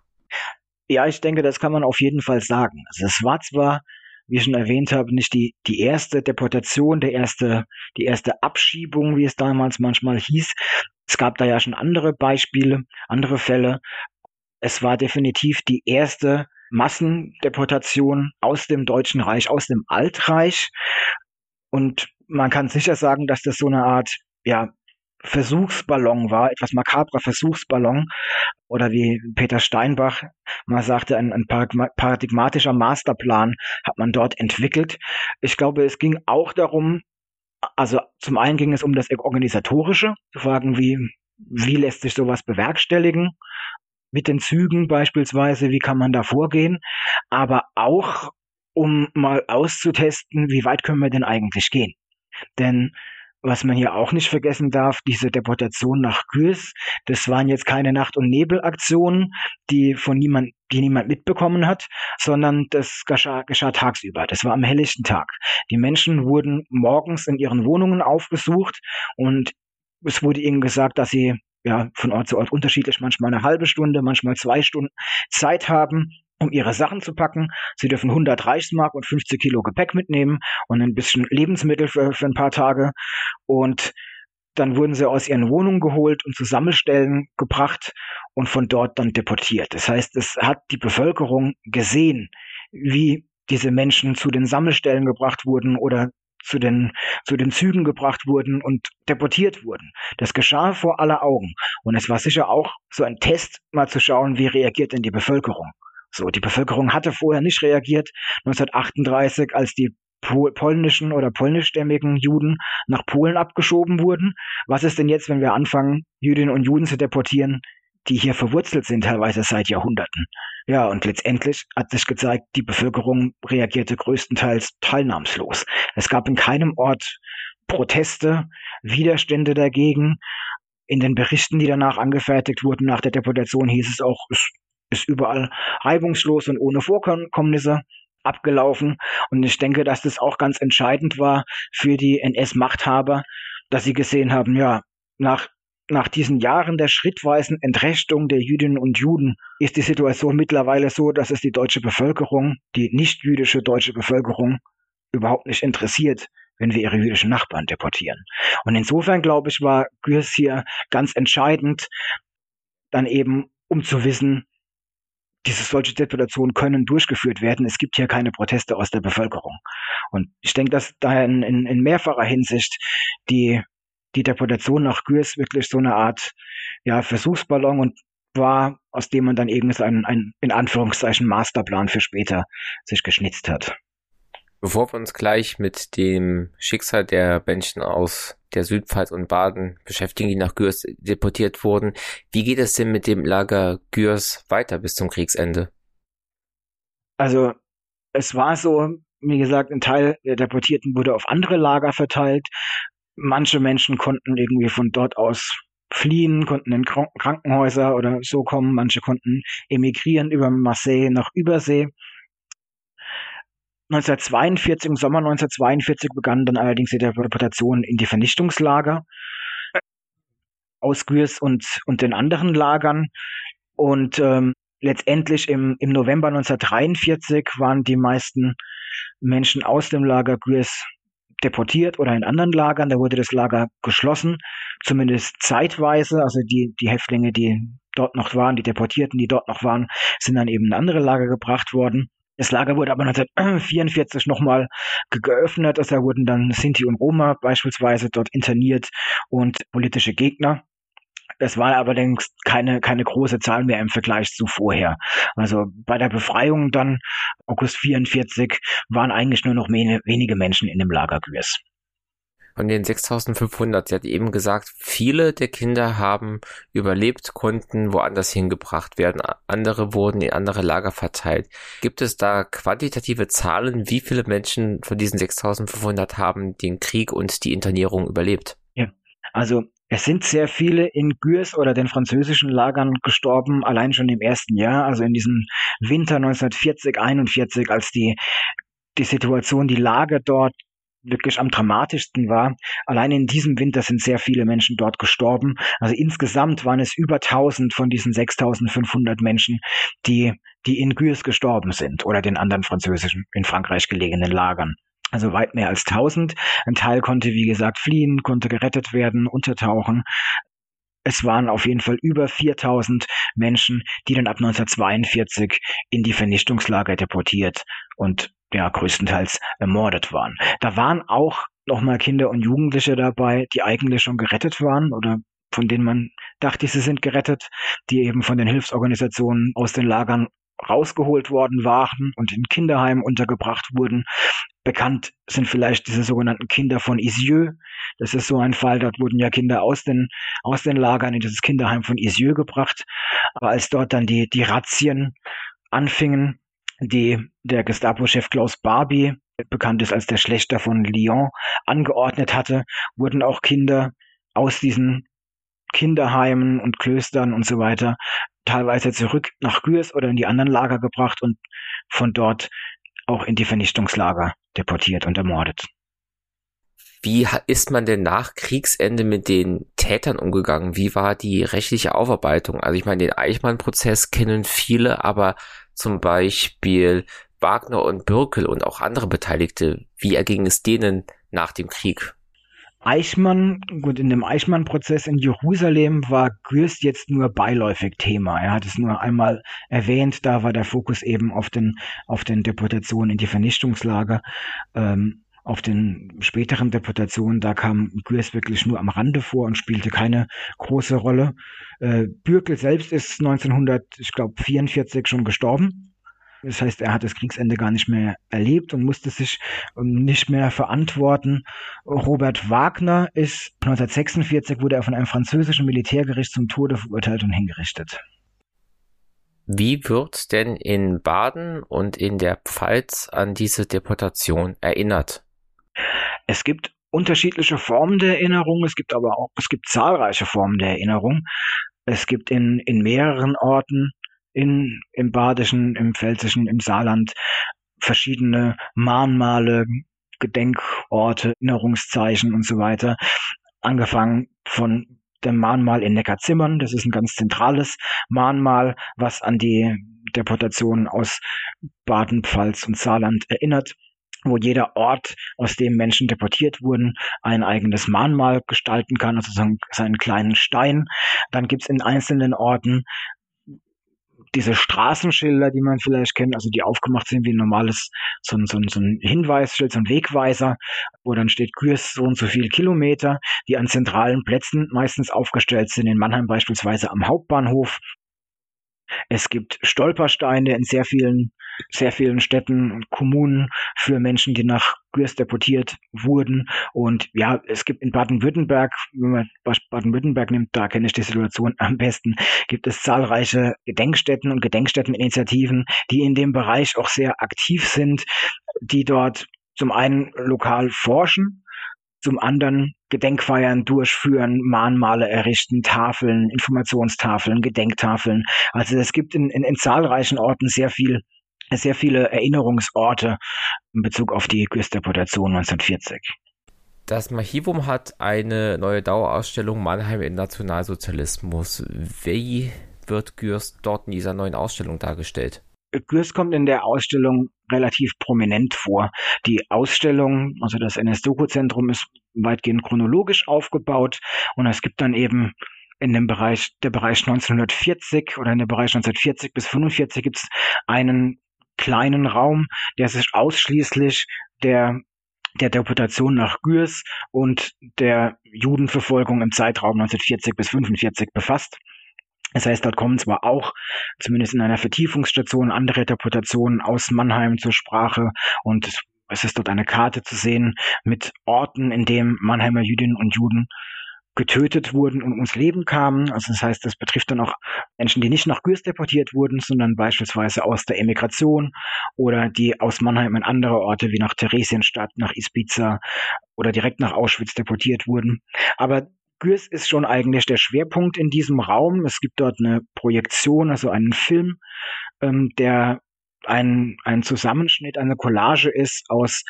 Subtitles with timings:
[0.88, 2.84] Ja, ich denke, das kann man auf jeden Fall sagen.
[2.88, 3.82] Also es war zwar,
[4.28, 7.66] wie ich schon erwähnt habe, nicht die, die erste Deportation, der erste,
[7.98, 10.52] die erste Abschiebung, wie es damals manchmal hieß.
[11.08, 13.80] Es gab da ja schon andere Beispiele, andere Fälle.
[14.60, 20.70] Es war definitiv die erste Massendeportation aus dem Deutschen Reich, aus dem Altreich.
[21.70, 24.70] Und man kann sicher sagen, dass das so eine Art, ja,
[25.26, 28.08] Versuchsballon war, etwas makabrer Versuchsballon
[28.68, 30.24] oder wie Peter Steinbach
[30.66, 34.98] mal sagte, ein, ein paradigmatischer Masterplan hat man dort entwickelt.
[35.40, 37.04] Ich glaube, es ging auch darum,
[37.78, 40.98] also zum einen ging es um das Organisatorische, zu fragen, wie,
[41.38, 43.30] wie lässt sich sowas bewerkstelligen,
[44.12, 46.80] mit den Zügen beispielsweise, wie kann man da vorgehen,
[47.30, 48.32] aber auch
[48.74, 51.94] um mal auszutesten, wie weit können wir denn eigentlich gehen.
[52.60, 52.92] Denn
[53.44, 56.74] was man hier auch nicht vergessen darf, diese Deportation nach Gürs,
[57.06, 59.32] das waren jetzt keine Nacht- und Nebelaktionen,
[59.70, 64.26] die von niemand, die niemand mitbekommen hat, sondern das geschah, geschah tagsüber.
[64.28, 65.28] Das war am helllichten Tag.
[65.70, 68.80] Die Menschen wurden morgens in ihren Wohnungen aufgesucht
[69.18, 69.52] und
[70.06, 73.66] es wurde ihnen gesagt, dass sie ja von Ort zu Ort unterschiedlich manchmal eine halbe
[73.66, 74.94] Stunde, manchmal zwei Stunden
[75.30, 77.48] Zeit haben, um ihre Sachen zu packen.
[77.78, 82.26] Sie dürfen 100 Reichsmark und 50 Kilo Gepäck mitnehmen und ein bisschen Lebensmittel für, für
[82.26, 82.92] ein paar Tage.
[83.46, 83.94] Und
[84.56, 87.92] dann wurden sie aus ihren Wohnungen geholt und zu Sammelstellen gebracht
[88.34, 89.74] und von dort dann deportiert.
[89.74, 92.30] Das heißt, es hat die Bevölkerung gesehen,
[92.72, 96.10] wie diese Menschen zu den Sammelstellen gebracht wurden oder
[96.44, 96.92] zu den,
[97.26, 99.92] zu den Zügen gebracht wurden und deportiert wurden.
[100.18, 101.54] Das geschah vor aller Augen.
[101.84, 105.12] Und es war sicher auch so ein Test, mal zu schauen, wie reagiert denn die
[105.12, 105.72] Bevölkerung.
[106.16, 108.12] So, die Bevölkerung hatte vorher nicht reagiert.
[108.46, 114.34] 1938, als die polnischen oder polnischstämmigen Juden nach Polen abgeschoben wurden.
[114.68, 117.62] Was ist denn jetzt, wenn wir anfangen, Jüdinnen und Juden zu deportieren,
[118.08, 120.26] die hier verwurzelt sind, teilweise seit Jahrhunderten?
[120.68, 125.66] Ja, und letztendlich hat sich gezeigt, die Bevölkerung reagierte größtenteils teilnahmslos.
[125.96, 127.20] Es gab in keinem Ort
[127.68, 128.46] Proteste,
[128.82, 130.18] Widerstände dagegen.
[130.86, 134.52] In den Berichten, die danach angefertigt wurden nach der Deportation, hieß es auch, es
[134.94, 135.50] ist überall
[135.82, 137.82] reibungslos und ohne Vorkommnisse
[138.24, 138.98] abgelaufen.
[139.30, 143.24] Und ich denke, dass das auch ganz entscheidend war für die NS-Machthaber,
[143.70, 144.82] dass sie gesehen haben, ja,
[145.18, 145.50] nach,
[145.90, 151.12] nach diesen Jahren der schrittweisen Entrechtung der Jüdinnen und Juden ist die Situation mittlerweile so,
[151.12, 154.60] dass es die deutsche Bevölkerung, die nicht jüdische deutsche Bevölkerung,
[155.12, 158.24] überhaupt nicht interessiert, wenn wir ihre jüdischen Nachbarn deportieren.
[158.66, 161.88] Und insofern, glaube ich, war Gürs hier ganz entscheidend,
[162.92, 164.46] dann eben, um zu wissen,
[165.46, 167.66] diese solche Deportationen können durchgeführt werden.
[167.66, 169.58] Es gibt hier keine Proteste aus der Bevölkerung.
[170.12, 172.78] Und ich denke, dass da in, in, in mehrfacher Hinsicht
[173.30, 173.62] die,
[174.16, 176.32] die Deportation nach Gürs wirklich so eine Art
[176.86, 178.00] ja, Versuchsballon und
[178.36, 182.46] war, aus dem man dann irgendwie so einen, einen in Anführungszeichen Masterplan für später
[182.86, 183.76] sich geschnitzt hat.
[184.64, 190.30] Bevor wir uns gleich mit dem Schicksal der Menschen aus der Südpfalz und Baden beschäftigen,
[190.30, 191.92] die nach Gürs deportiert wurden,
[192.32, 195.70] wie geht es denn mit dem Lager Gürs weiter bis zum Kriegsende?
[197.18, 197.52] Also
[198.14, 198.88] es war so,
[199.20, 202.48] wie gesagt, ein Teil der Deportierten wurde auf andere Lager verteilt.
[203.18, 205.60] Manche Menschen konnten irgendwie von dort aus
[205.92, 208.74] fliehen, konnten in Krankenhäuser oder so kommen.
[208.74, 211.90] Manche konnten emigrieren über Marseille nach Übersee.
[213.90, 219.04] 1942, im Sommer 1942 begann dann allerdings die Deportation in die Vernichtungslager
[220.80, 223.08] aus Gürs und, und den anderen Lagern.
[223.76, 228.56] Und ähm, letztendlich im, im November 1943 waren die meisten
[229.22, 230.86] Menschen aus dem Lager Gürs
[231.44, 232.90] deportiert oder in anderen Lagern.
[232.90, 234.38] Da wurde das Lager geschlossen,
[234.84, 236.22] zumindest zeitweise.
[236.22, 237.60] Also die, die Häftlinge, die
[237.96, 239.88] dort noch waren, die Deportierten, die dort noch waren,
[240.20, 242.10] sind dann eben in andere Lager gebracht worden.
[242.38, 244.68] Das Lager wurde aber 1944 nochmal
[245.12, 245.78] geöffnet.
[245.78, 248.90] Also da wurden dann Sinti und Roma beispielsweise dort interniert
[249.30, 250.64] und politische Gegner.
[251.40, 254.98] Es war allerdings keine, keine große Zahl mehr im Vergleich zu vorher.
[255.36, 257.00] Also bei der Befreiung dann,
[257.48, 258.60] August 44,
[258.90, 261.60] waren eigentlich nur noch wenige Menschen in dem Lager Gürs.
[262.56, 266.40] Von den 6500, sie hat eben gesagt, viele der Kinder haben
[266.72, 269.22] überlebt, konnten woanders hingebracht werden.
[269.48, 271.50] Andere wurden in andere Lager verteilt.
[271.82, 277.44] Gibt es da quantitative Zahlen, wie viele Menschen von diesen 6500 haben den Krieg und
[277.44, 278.58] die Internierung überlebt?
[278.76, 278.92] Ja,
[279.34, 284.22] also es sind sehr viele in Gürs oder den französischen Lagern gestorben, allein schon im
[284.22, 285.46] ersten Jahr, also in diesem
[285.82, 288.16] Winter 1940, 41, als die,
[288.98, 290.54] die Situation, die Lage dort
[291.04, 292.56] wirklich am dramatischsten war.
[292.86, 295.56] Allein in diesem Winter sind sehr viele Menschen dort gestorben.
[295.80, 299.60] Also insgesamt waren es über 1000 von diesen 6500 Menschen,
[300.06, 300.34] die,
[300.66, 304.76] die in Gürs gestorben sind oder den anderen französischen, in Frankreich gelegenen Lagern
[305.12, 306.34] also weit mehr als 1000.
[306.66, 310.04] Ein Teil konnte, wie gesagt, fliehen, konnte gerettet werden, untertauchen.
[311.04, 316.96] Es waren auf jeden Fall über 4000 Menschen, die dann ab 1942 in die Vernichtungslager
[316.96, 317.64] deportiert
[317.98, 320.36] und ja, größtenteils ermordet waren.
[320.60, 325.18] Da waren auch nochmal Kinder und Jugendliche dabei, die eigentlich schon gerettet waren oder
[325.54, 327.48] von denen man dachte, sie sind gerettet,
[327.90, 330.28] die eben von den Hilfsorganisationen aus den Lagern
[330.68, 334.04] rausgeholt worden waren und in Kinderheimen untergebracht wurden.
[334.66, 337.52] Bekannt sind vielleicht diese sogenannten Kinder von Isieux.
[337.98, 340.08] Das ist so ein Fall, dort wurden ja Kinder aus den,
[340.44, 342.86] aus den Lagern in dieses Kinderheim von Isieux gebracht.
[343.34, 345.16] Aber als dort dann die, die Razzien
[345.70, 346.40] anfingen,
[346.80, 349.14] die der Gestapo-Chef Klaus Barbie,
[349.50, 351.30] bekannt ist als der Schlechter von Lyon,
[351.66, 352.64] angeordnet hatte,
[352.96, 353.92] wurden auch Kinder
[354.34, 355.08] aus diesen
[355.74, 357.98] Kinderheimen und Klöstern und so weiter
[358.46, 361.38] teilweise zurück nach Gürs oder in die anderen Lager gebracht und
[361.90, 362.50] von dort
[363.08, 365.66] auch in die Vernichtungslager deportiert und ermordet.
[367.02, 370.78] Wie ist man denn nach Kriegsende mit den Tätern umgegangen?
[370.78, 372.62] Wie war die rechtliche Aufarbeitung?
[372.62, 375.36] Also ich meine, den Eichmann-Prozess kennen viele, aber
[375.74, 377.06] zum Beispiel
[377.42, 382.16] Wagner und Birkel und auch andere Beteiligte, wie erging es denen nach dem Krieg?
[382.86, 388.40] Eichmann, gut, in dem Eichmann-Prozess in Jerusalem war Gürst jetzt nur beiläufig Thema.
[388.40, 391.76] Er hat es nur einmal erwähnt, da war der Fokus eben auf den,
[392.08, 394.22] auf den Deportationen in die Vernichtungslager.
[394.76, 399.90] Ähm, auf den späteren Deportationen, da kam Gürst wirklich nur am Rande vor und spielte
[399.90, 400.28] keine
[400.58, 401.34] große Rolle.
[401.80, 405.93] Äh, Bürkel selbst ist 1944 schon gestorben
[406.44, 409.40] das heißt, er hat das Kriegsende gar nicht mehr erlebt und musste sich
[409.78, 411.44] ähm, nicht mehr verantworten.
[411.86, 418.00] Robert Wagner ist 1946 wurde er von einem französischen Militärgericht zum Tode verurteilt und hingerichtet.
[419.46, 425.26] Wie wird denn in Baden und in der Pfalz an diese Deportation erinnert?
[426.28, 430.70] Es gibt unterschiedliche Formen der Erinnerung, es gibt aber auch, es gibt zahlreiche Formen der
[430.70, 431.22] Erinnerung.
[431.86, 433.92] Es gibt in, in mehreren Orten
[434.34, 437.14] in, im Badischen, im Pfälzischen, im Saarland
[437.80, 439.66] verschiedene Mahnmale,
[440.20, 442.98] Gedenkorte, Erinnerungszeichen und so weiter.
[443.62, 447.78] Angefangen von dem Mahnmal in Neckarzimmern, das ist ein ganz zentrales
[448.10, 449.76] Mahnmal, was an die
[450.16, 451.20] Deportation aus
[451.86, 453.74] Baden, Pfalz und Saarland erinnert
[454.26, 459.32] wo jeder Ort, aus dem Menschen deportiert wurden, ein eigenes Mahnmal gestalten kann, also
[459.72, 460.86] seinen kleinen Stein.
[461.32, 462.84] Dann gibt's in einzelnen Orten
[464.36, 467.90] diese Straßenschilder, die man vielleicht kennt, also die aufgemacht sind wie ein normales,
[468.22, 470.58] so ein, so ein, so ein Hinweisschild, so ein Wegweiser,
[471.04, 475.70] wo dann steht Gürs so und so viel Kilometer, die an zentralen Plätzen meistens aufgestellt
[475.70, 477.80] sind, in Mannheim beispielsweise am Hauptbahnhof.
[479.10, 481.32] Es gibt Stolpersteine in sehr vielen,
[481.72, 486.48] sehr vielen Städten und Kommunen für Menschen, die nach Gürs deportiert wurden.
[486.74, 489.30] Und ja, es gibt in Baden-Württemberg, wenn man
[489.70, 492.16] Baden-Württemberg nimmt, da kenne ich die Situation am besten,
[492.48, 498.04] gibt es zahlreiche Gedenkstätten und Gedenkstätteninitiativen, die in dem Bereich auch sehr aktiv sind,
[498.62, 499.26] die dort
[499.56, 501.44] zum einen lokal forschen,
[502.02, 508.24] zum anderen Gedenkfeiern durchführen, Mahnmale errichten, Tafeln, Informationstafeln, Gedenktafeln.
[508.52, 511.02] Also es gibt in, in, in zahlreichen Orten sehr viel
[511.52, 513.18] sehr viele Erinnerungsorte
[513.74, 516.00] in Bezug auf die Gürs-Deportation 1940.
[516.86, 521.64] Das Mahivum hat eine neue Dauerausstellung Mannheim im Nationalsozialismus.
[522.04, 522.52] Wie
[522.88, 525.44] wird Gürs dort in dieser neuen Ausstellung dargestellt?
[525.88, 528.92] Gürs kommt in der Ausstellung relativ prominent vor.
[529.26, 534.00] Die Ausstellung, also das NS-Doku-Zentrum ist weitgehend chronologisch aufgebaut
[534.36, 535.32] und es gibt dann eben
[535.80, 540.28] in dem Bereich, der Bereich 1940 oder in dem Bereich 1940 bis 45 gibt es
[540.68, 541.20] einen
[541.58, 542.48] kleinen Raum,
[542.78, 544.06] der sich ausschließlich
[544.44, 544.80] der
[545.40, 551.58] der Deportation nach Gürs und der Judenverfolgung im Zeitraum 1940 bis 45 befasst.
[552.34, 553.54] Das heißt, dort kommen zwar auch,
[554.00, 558.10] zumindest in einer Vertiefungsstation, andere Interpretationen aus Mannheim zur Sprache
[558.44, 558.70] und
[559.10, 563.48] es ist dort eine Karte zu sehen mit Orten, in denen Mannheimer Jüdinnen und Juden
[564.16, 566.12] getötet wurden und ums Leben kamen.
[566.12, 567.34] Also das heißt, das betrifft dann auch
[567.78, 571.52] Menschen, die nicht nach Gürs deportiert wurden, sondern beispielsweise aus der Emigration
[571.96, 575.80] oder die aus Mannheim in andere Orte wie nach Theresienstadt, nach Ispiza
[576.36, 578.22] oder direkt nach Auschwitz deportiert wurden.
[578.58, 578.88] Aber
[579.20, 581.86] Gürs ist schon eigentlich der Schwerpunkt in diesem Raum.
[581.86, 584.38] Es gibt dort eine Projektion, also einen Film,
[585.02, 585.80] ähm, der
[586.26, 589.24] ein, ein Zusammenschnitt, eine Collage ist aus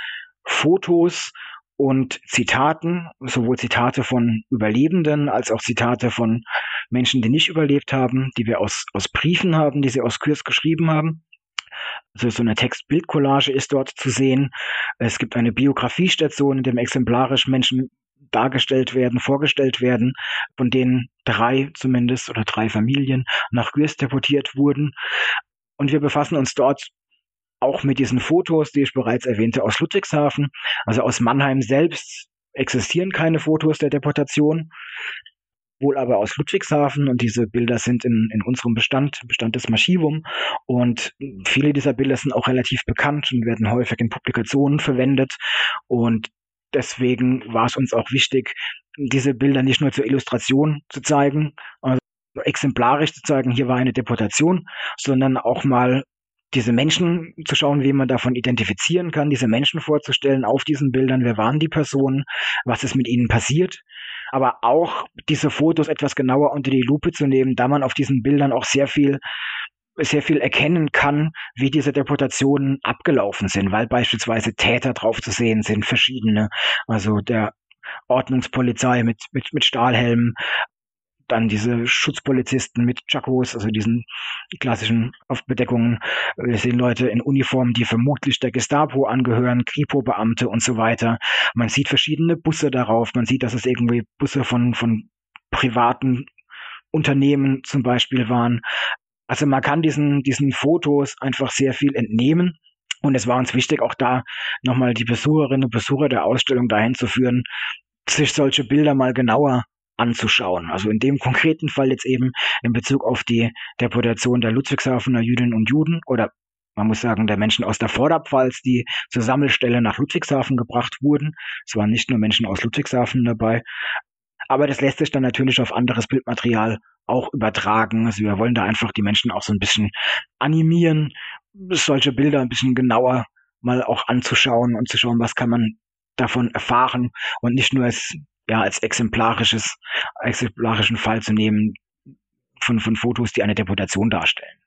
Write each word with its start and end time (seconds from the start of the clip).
Fotos 0.45 1.31
und 1.78 2.19
Zitaten, 2.28 3.09
sowohl 3.19 3.57
Zitate 3.57 4.03
von 4.03 4.43
Überlebenden 4.49 5.30
als 5.30 5.51
auch 5.51 5.61
Zitate 5.61 6.11
von 6.11 6.43
Menschen, 6.89 7.21
die 7.21 7.30
nicht 7.30 7.49
überlebt 7.49 7.93
haben, 7.93 8.30
die 8.38 8.45
wir 8.45 8.59
aus, 8.59 8.86
aus 8.93 9.09
Briefen 9.09 9.55
haben, 9.55 9.82
die 9.82 9.89
sie 9.89 10.01
aus 10.01 10.19
Kürs 10.19 10.43
geschrieben 10.43 10.91
haben. 10.91 11.24
Also 12.13 12.30
so 12.30 12.43
eine 12.43 12.55
Text-Bild-Collage 12.55 13.51
ist 13.51 13.74
dort 13.74 13.89
zu 13.89 14.09
sehen. 14.09 14.51
Es 14.99 15.17
gibt 15.17 15.36
eine 15.36 15.51
Biografiestation, 15.51 16.57
in 16.57 16.63
dem 16.63 16.78
exemplarisch 16.78 17.47
Menschen 17.47 17.89
dargestellt 18.32 18.93
werden, 18.93 19.19
vorgestellt 19.19 19.82
werden, 19.82 20.13
von 20.57 20.69
denen 20.69 21.09
drei 21.26 21.69
zumindest 21.74 22.30
oder 22.30 22.43
drei 22.43 22.69
Familien 22.69 23.26
nach 23.51 23.71
Gürs 23.71 23.95
deportiert 23.95 24.55
wurden. 24.55 24.91
Und 25.78 25.91
wir 25.91 25.99
befassen 25.99 26.38
uns 26.38 26.53
dort 26.53 26.89
auch 27.64 27.84
mit 27.84 27.99
diesen 27.99 28.20
Fotos, 28.20 28.72
die 28.72 28.82
ich 28.82 28.93
bereits 28.93 29.26
erwähnte, 29.26 29.64
aus 29.64 29.80
Ludwigshafen. 29.80 30.49
Also 30.86 31.01
aus 31.01 31.20
Mannheim 31.20 31.61
selbst 31.61 32.28
existieren 32.53 33.11
keine 33.11 33.39
Fotos 33.39 33.80
der 33.80 33.89
Deportation, 33.89 34.70
wohl 35.80 35.97
aber 35.97 36.18
aus 36.18 36.38
Ludwigshafen. 36.38 37.07
Und 37.07 37.22
diese 37.22 37.47
Bilder 37.47 37.80
sind 37.80 38.05
in, 38.05 38.30
in 38.34 38.41
unserem 38.43 38.74
Bestand, 38.74 39.20
Bestand 39.28 39.55
des 39.55 39.70
Maschivum. 39.70 40.24
Und 40.66 41.14
viele 41.45 41.74
dieser 41.74 41.93
Bilder 41.93 42.16
sind 42.16 42.34
auch 42.34 42.47
relativ 42.47 42.82
bekannt 42.86 43.30
und 43.32 43.45
werden 43.45 43.72
häufig 43.72 43.99
in 43.99 44.09
Publikationen 44.09 44.80
verwendet. 44.80 45.34
Und 45.88 46.30
deswegen 46.74 47.43
war 47.53 47.66
es 47.66 47.78
uns 47.78 47.93
auch 47.93 48.11
wichtig, 48.11 48.53
diese 48.97 49.34
Bilder 49.34 49.64
nicht 49.64 49.82
nur 49.82 49.91
zur 49.91 50.05
Illustration 50.05 50.82
zu 50.89 51.01
zeigen, 51.01 51.53
also 51.82 51.99
exemplarisch 52.43 53.14
zu 53.14 53.22
zeigen, 53.22 53.51
hier 53.51 53.68
war 53.68 53.78
eine 53.78 53.93
Deportation, 53.93 54.66
sondern 54.97 55.38
auch 55.38 55.64
mal 55.64 56.03
diese 56.53 56.71
Menschen 56.71 57.33
zu 57.45 57.55
schauen, 57.55 57.81
wie 57.81 57.93
man 57.93 58.07
davon 58.07 58.35
identifizieren 58.35 59.11
kann, 59.11 59.29
diese 59.29 59.47
Menschen 59.47 59.79
vorzustellen 59.79 60.45
auf 60.45 60.63
diesen 60.63 60.91
Bildern, 60.91 61.23
wer 61.23 61.37
waren 61.37 61.59
die 61.59 61.67
Personen, 61.67 62.23
was 62.65 62.83
ist 62.83 62.95
mit 62.95 63.07
ihnen 63.07 63.27
passiert, 63.27 63.81
aber 64.31 64.57
auch 64.61 65.05
diese 65.29 65.49
Fotos 65.49 65.87
etwas 65.87 66.15
genauer 66.15 66.51
unter 66.51 66.71
die 66.71 66.81
Lupe 66.81 67.11
zu 67.11 67.27
nehmen, 67.27 67.55
da 67.55 67.67
man 67.67 67.83
auf 67.83 67.93
diesen 67.93 68.21
Bildern 68.21 68.51
auch 68.51 68.65
sehr 68.65 68.87
viel 68.87 69.19
sehr 69.97 70.23
viel 70.23 70.37
erkennen 70.37 70.91
kann, 70.91 71.29
wie 71.55 71.69
diese 71.69 71.93
Deportationen 71.93 72.79
abgelaufen 72.81 73.47
sind, 73.47 73.71
weil 73.71 73.85
beispielsweise 73.85 74.55
Täter 74.55 74.93
drauf 74.93 75.21
zu 75.21 75.29
sehen 75.29 75.61
sind, 75.61 75.85
verschiedene. 75.85 76.49
Also 76.87 77.17
der 77.17 77.53
Ordnungspolizei 78.07 79.03
mit, 79.03 79.21
mit, 79.31 79.49
mit 79.53 79.65
Stahlhelmen, 79.65 80.33
dann 81.28 81.49
diese 81.49 81.88
Schutzpolizisten 81.88 82.86
mit 82.86 83.01
Chakos, 83.07 83.55
also 83.55 83.67
diesen 83.67 84.05
klassischen 84.59 85.11
Aufbedeckungen. 85.28 85.99
Wir 86.38 86.57
sehen 86.57 86.78
Leute 86.78 87.07
in 87.07 87.21
Uniformen, 87.21 87.74
die 87.74 87.86
vermutlich 87.86 88.39
der 88.39 88.51
Gestapo 88.51 89.05
angehören, 89.05 89.65
Kripo-Beamte 89.65 90.49
und 90.49 90.61
so 90.61 90.78
weiter. 90.78 91.17
Man 91.55 91.69
sieht 91.69 91.89
verschiedene 91.89 92.38
Busse 92.38 92.71
darauf. 92.71 93.11
Man 93.15 93.26
sieht, 93.26 93.43
dass 93.43 93.53
es 93.53 93.65
irgendwie 93.65 94.03
Busse 94.17 94.43
von, 94.43 94.74
von 94.74 95.09
privaten 95.51 96.26
Unternehmen 96.91 97.61
zum 97.63 97.84
Beispiel 97.84 98.30
waren. 98.30 98.61
Also 99.28 99.45
man 99.45 99.61
kann 99.61 99.82
diesen, 99.82 100.21
diesen 100.21 100.51
Fotos 100.51 101.15
einfach 101.19 101.51
sehr 101.51 101.74
viel 101.74 101.95
entnehmen. 101.95 102.57
Und 103.01 103.15
es 103.15 103.28
war 103.28 103.38
uns 103.38 103.53
wichtig, 103.53 103.82
auch 103.82 103.95
da 103.95 104.24
nochmal 104.63 104.93
die 104.93 105.03
Besucherinnen 105.03 105.65
und 105.65 105.71
Besucher 105.71 106.07
der 106.07 106.24
Ausstellung 106.24 106.67
dahin 106.67 106.95
zu 106.95 107.07
führen, 107.07 107.43
sich 108.09 108.34
solche 108.34 108.63
Bilder 108.63 108.95
mal 108.95 109.13
genauer 109.13 109.63
anzuschauen. 110.03 110.69
Also 110.69 110.89
in 110.89 110.99
dem 110.99 111.17
konkreten 111.17 111.69
Fall 111.69 111.89
jetzt 111.89 112.05
eben 112.05 112.31
in 112.61 112.73
Bezug 112.73 113.03
auf 113.03 113.23
die 113.23 113.51
Deportation 113.79 114.41
der 114.41 114.51
Ludwigshafener 114.51 115.21
Jüdinnen 115.21 115.53
und 115.53 115.69
Juden 115.69 116.01
oder 116.05 116.31
man 116.75 116.87
muss 116.87 117.01
sagen, 117.01 117.27
der 117.27 117.37
Menschen 117.37 117.63
aus 117.63 117.77
der 117.77 117.87
Vorderpfalz, 117.87 118.61
die 118.61 118.85
zur 119.09 119.21
Sammelstelle 119.21 119.79
nach 119.79 119.99
Ludwigshafen 119.99 120.57
gebracht 120.57 120.97
wurden. 121.01 121.33
Es 121.67 121.75
waren 121.75 121.91
nicht 121.91 122.09
nur 122.09 122.17
Menschen 122.17 122.47
aus 122.47 122.63
Ludwigshafen 122.63 123.23
dabei. 123.23 123.61
Aber 124.47 124.65
das 124.67 124.81
lässt 124.81 124.97
sich 124.97 125.11
dann 125.11 125.21
natürlich 125.21 125.61
auf 125.61 125.71
anderes 125.71 126.07
Bildmaterial 126.07 126.79
auch 127.05 127.31
übertragen. 127.31 128.07
Also 128.07 128.23
wir 128.23 128.39
wollen 128.39 128.55
da 128.55 128.63
einfach 128.63 128.91
die 128.91 129.03
Menschen 129.03 129.31
auch 129.31 129.43
so 129.43 129.53
ein 129.53 129.59
bisschen 129.59 129.89
animieren, 130.39 131.11
solche 131.69 132.11
Bilder 132.11 132.41
ein 132.41 132.49
bisschen 132.49 132.73
genauer 132.73 133.25
mal 133.61 133.83
auch 133.83 134.07
anzuschauen 134.07 134.75
und 134.75 134.89
zu 134.89 134.97
schauen, 134.97 135.19
was 135.19 135.35
kann 135.35 135.49
man 135.49 135.77
davon 136.15 136.49
erfahren 136.51 137.11
und 137.41 137.53
nicht 137.53 137.73
nur 137.73 137.85
als, 137.85 138.13
ja, 138.49 138.61
als 138.61 138.79
exemplarisches, 138.79 139.77
exemplarischen 140.21 140.97
Fall 140.97 141.21
zu 141.21 141.33
nehmen 141.33 141.73
von, 142.61 142.79
von 142.79 142.95
Fotos, 142.95 143.31
die 143.31 143.43
eine 143.43 143.55
Deportation 143.55 144.09
darstellen. 144.09 144.57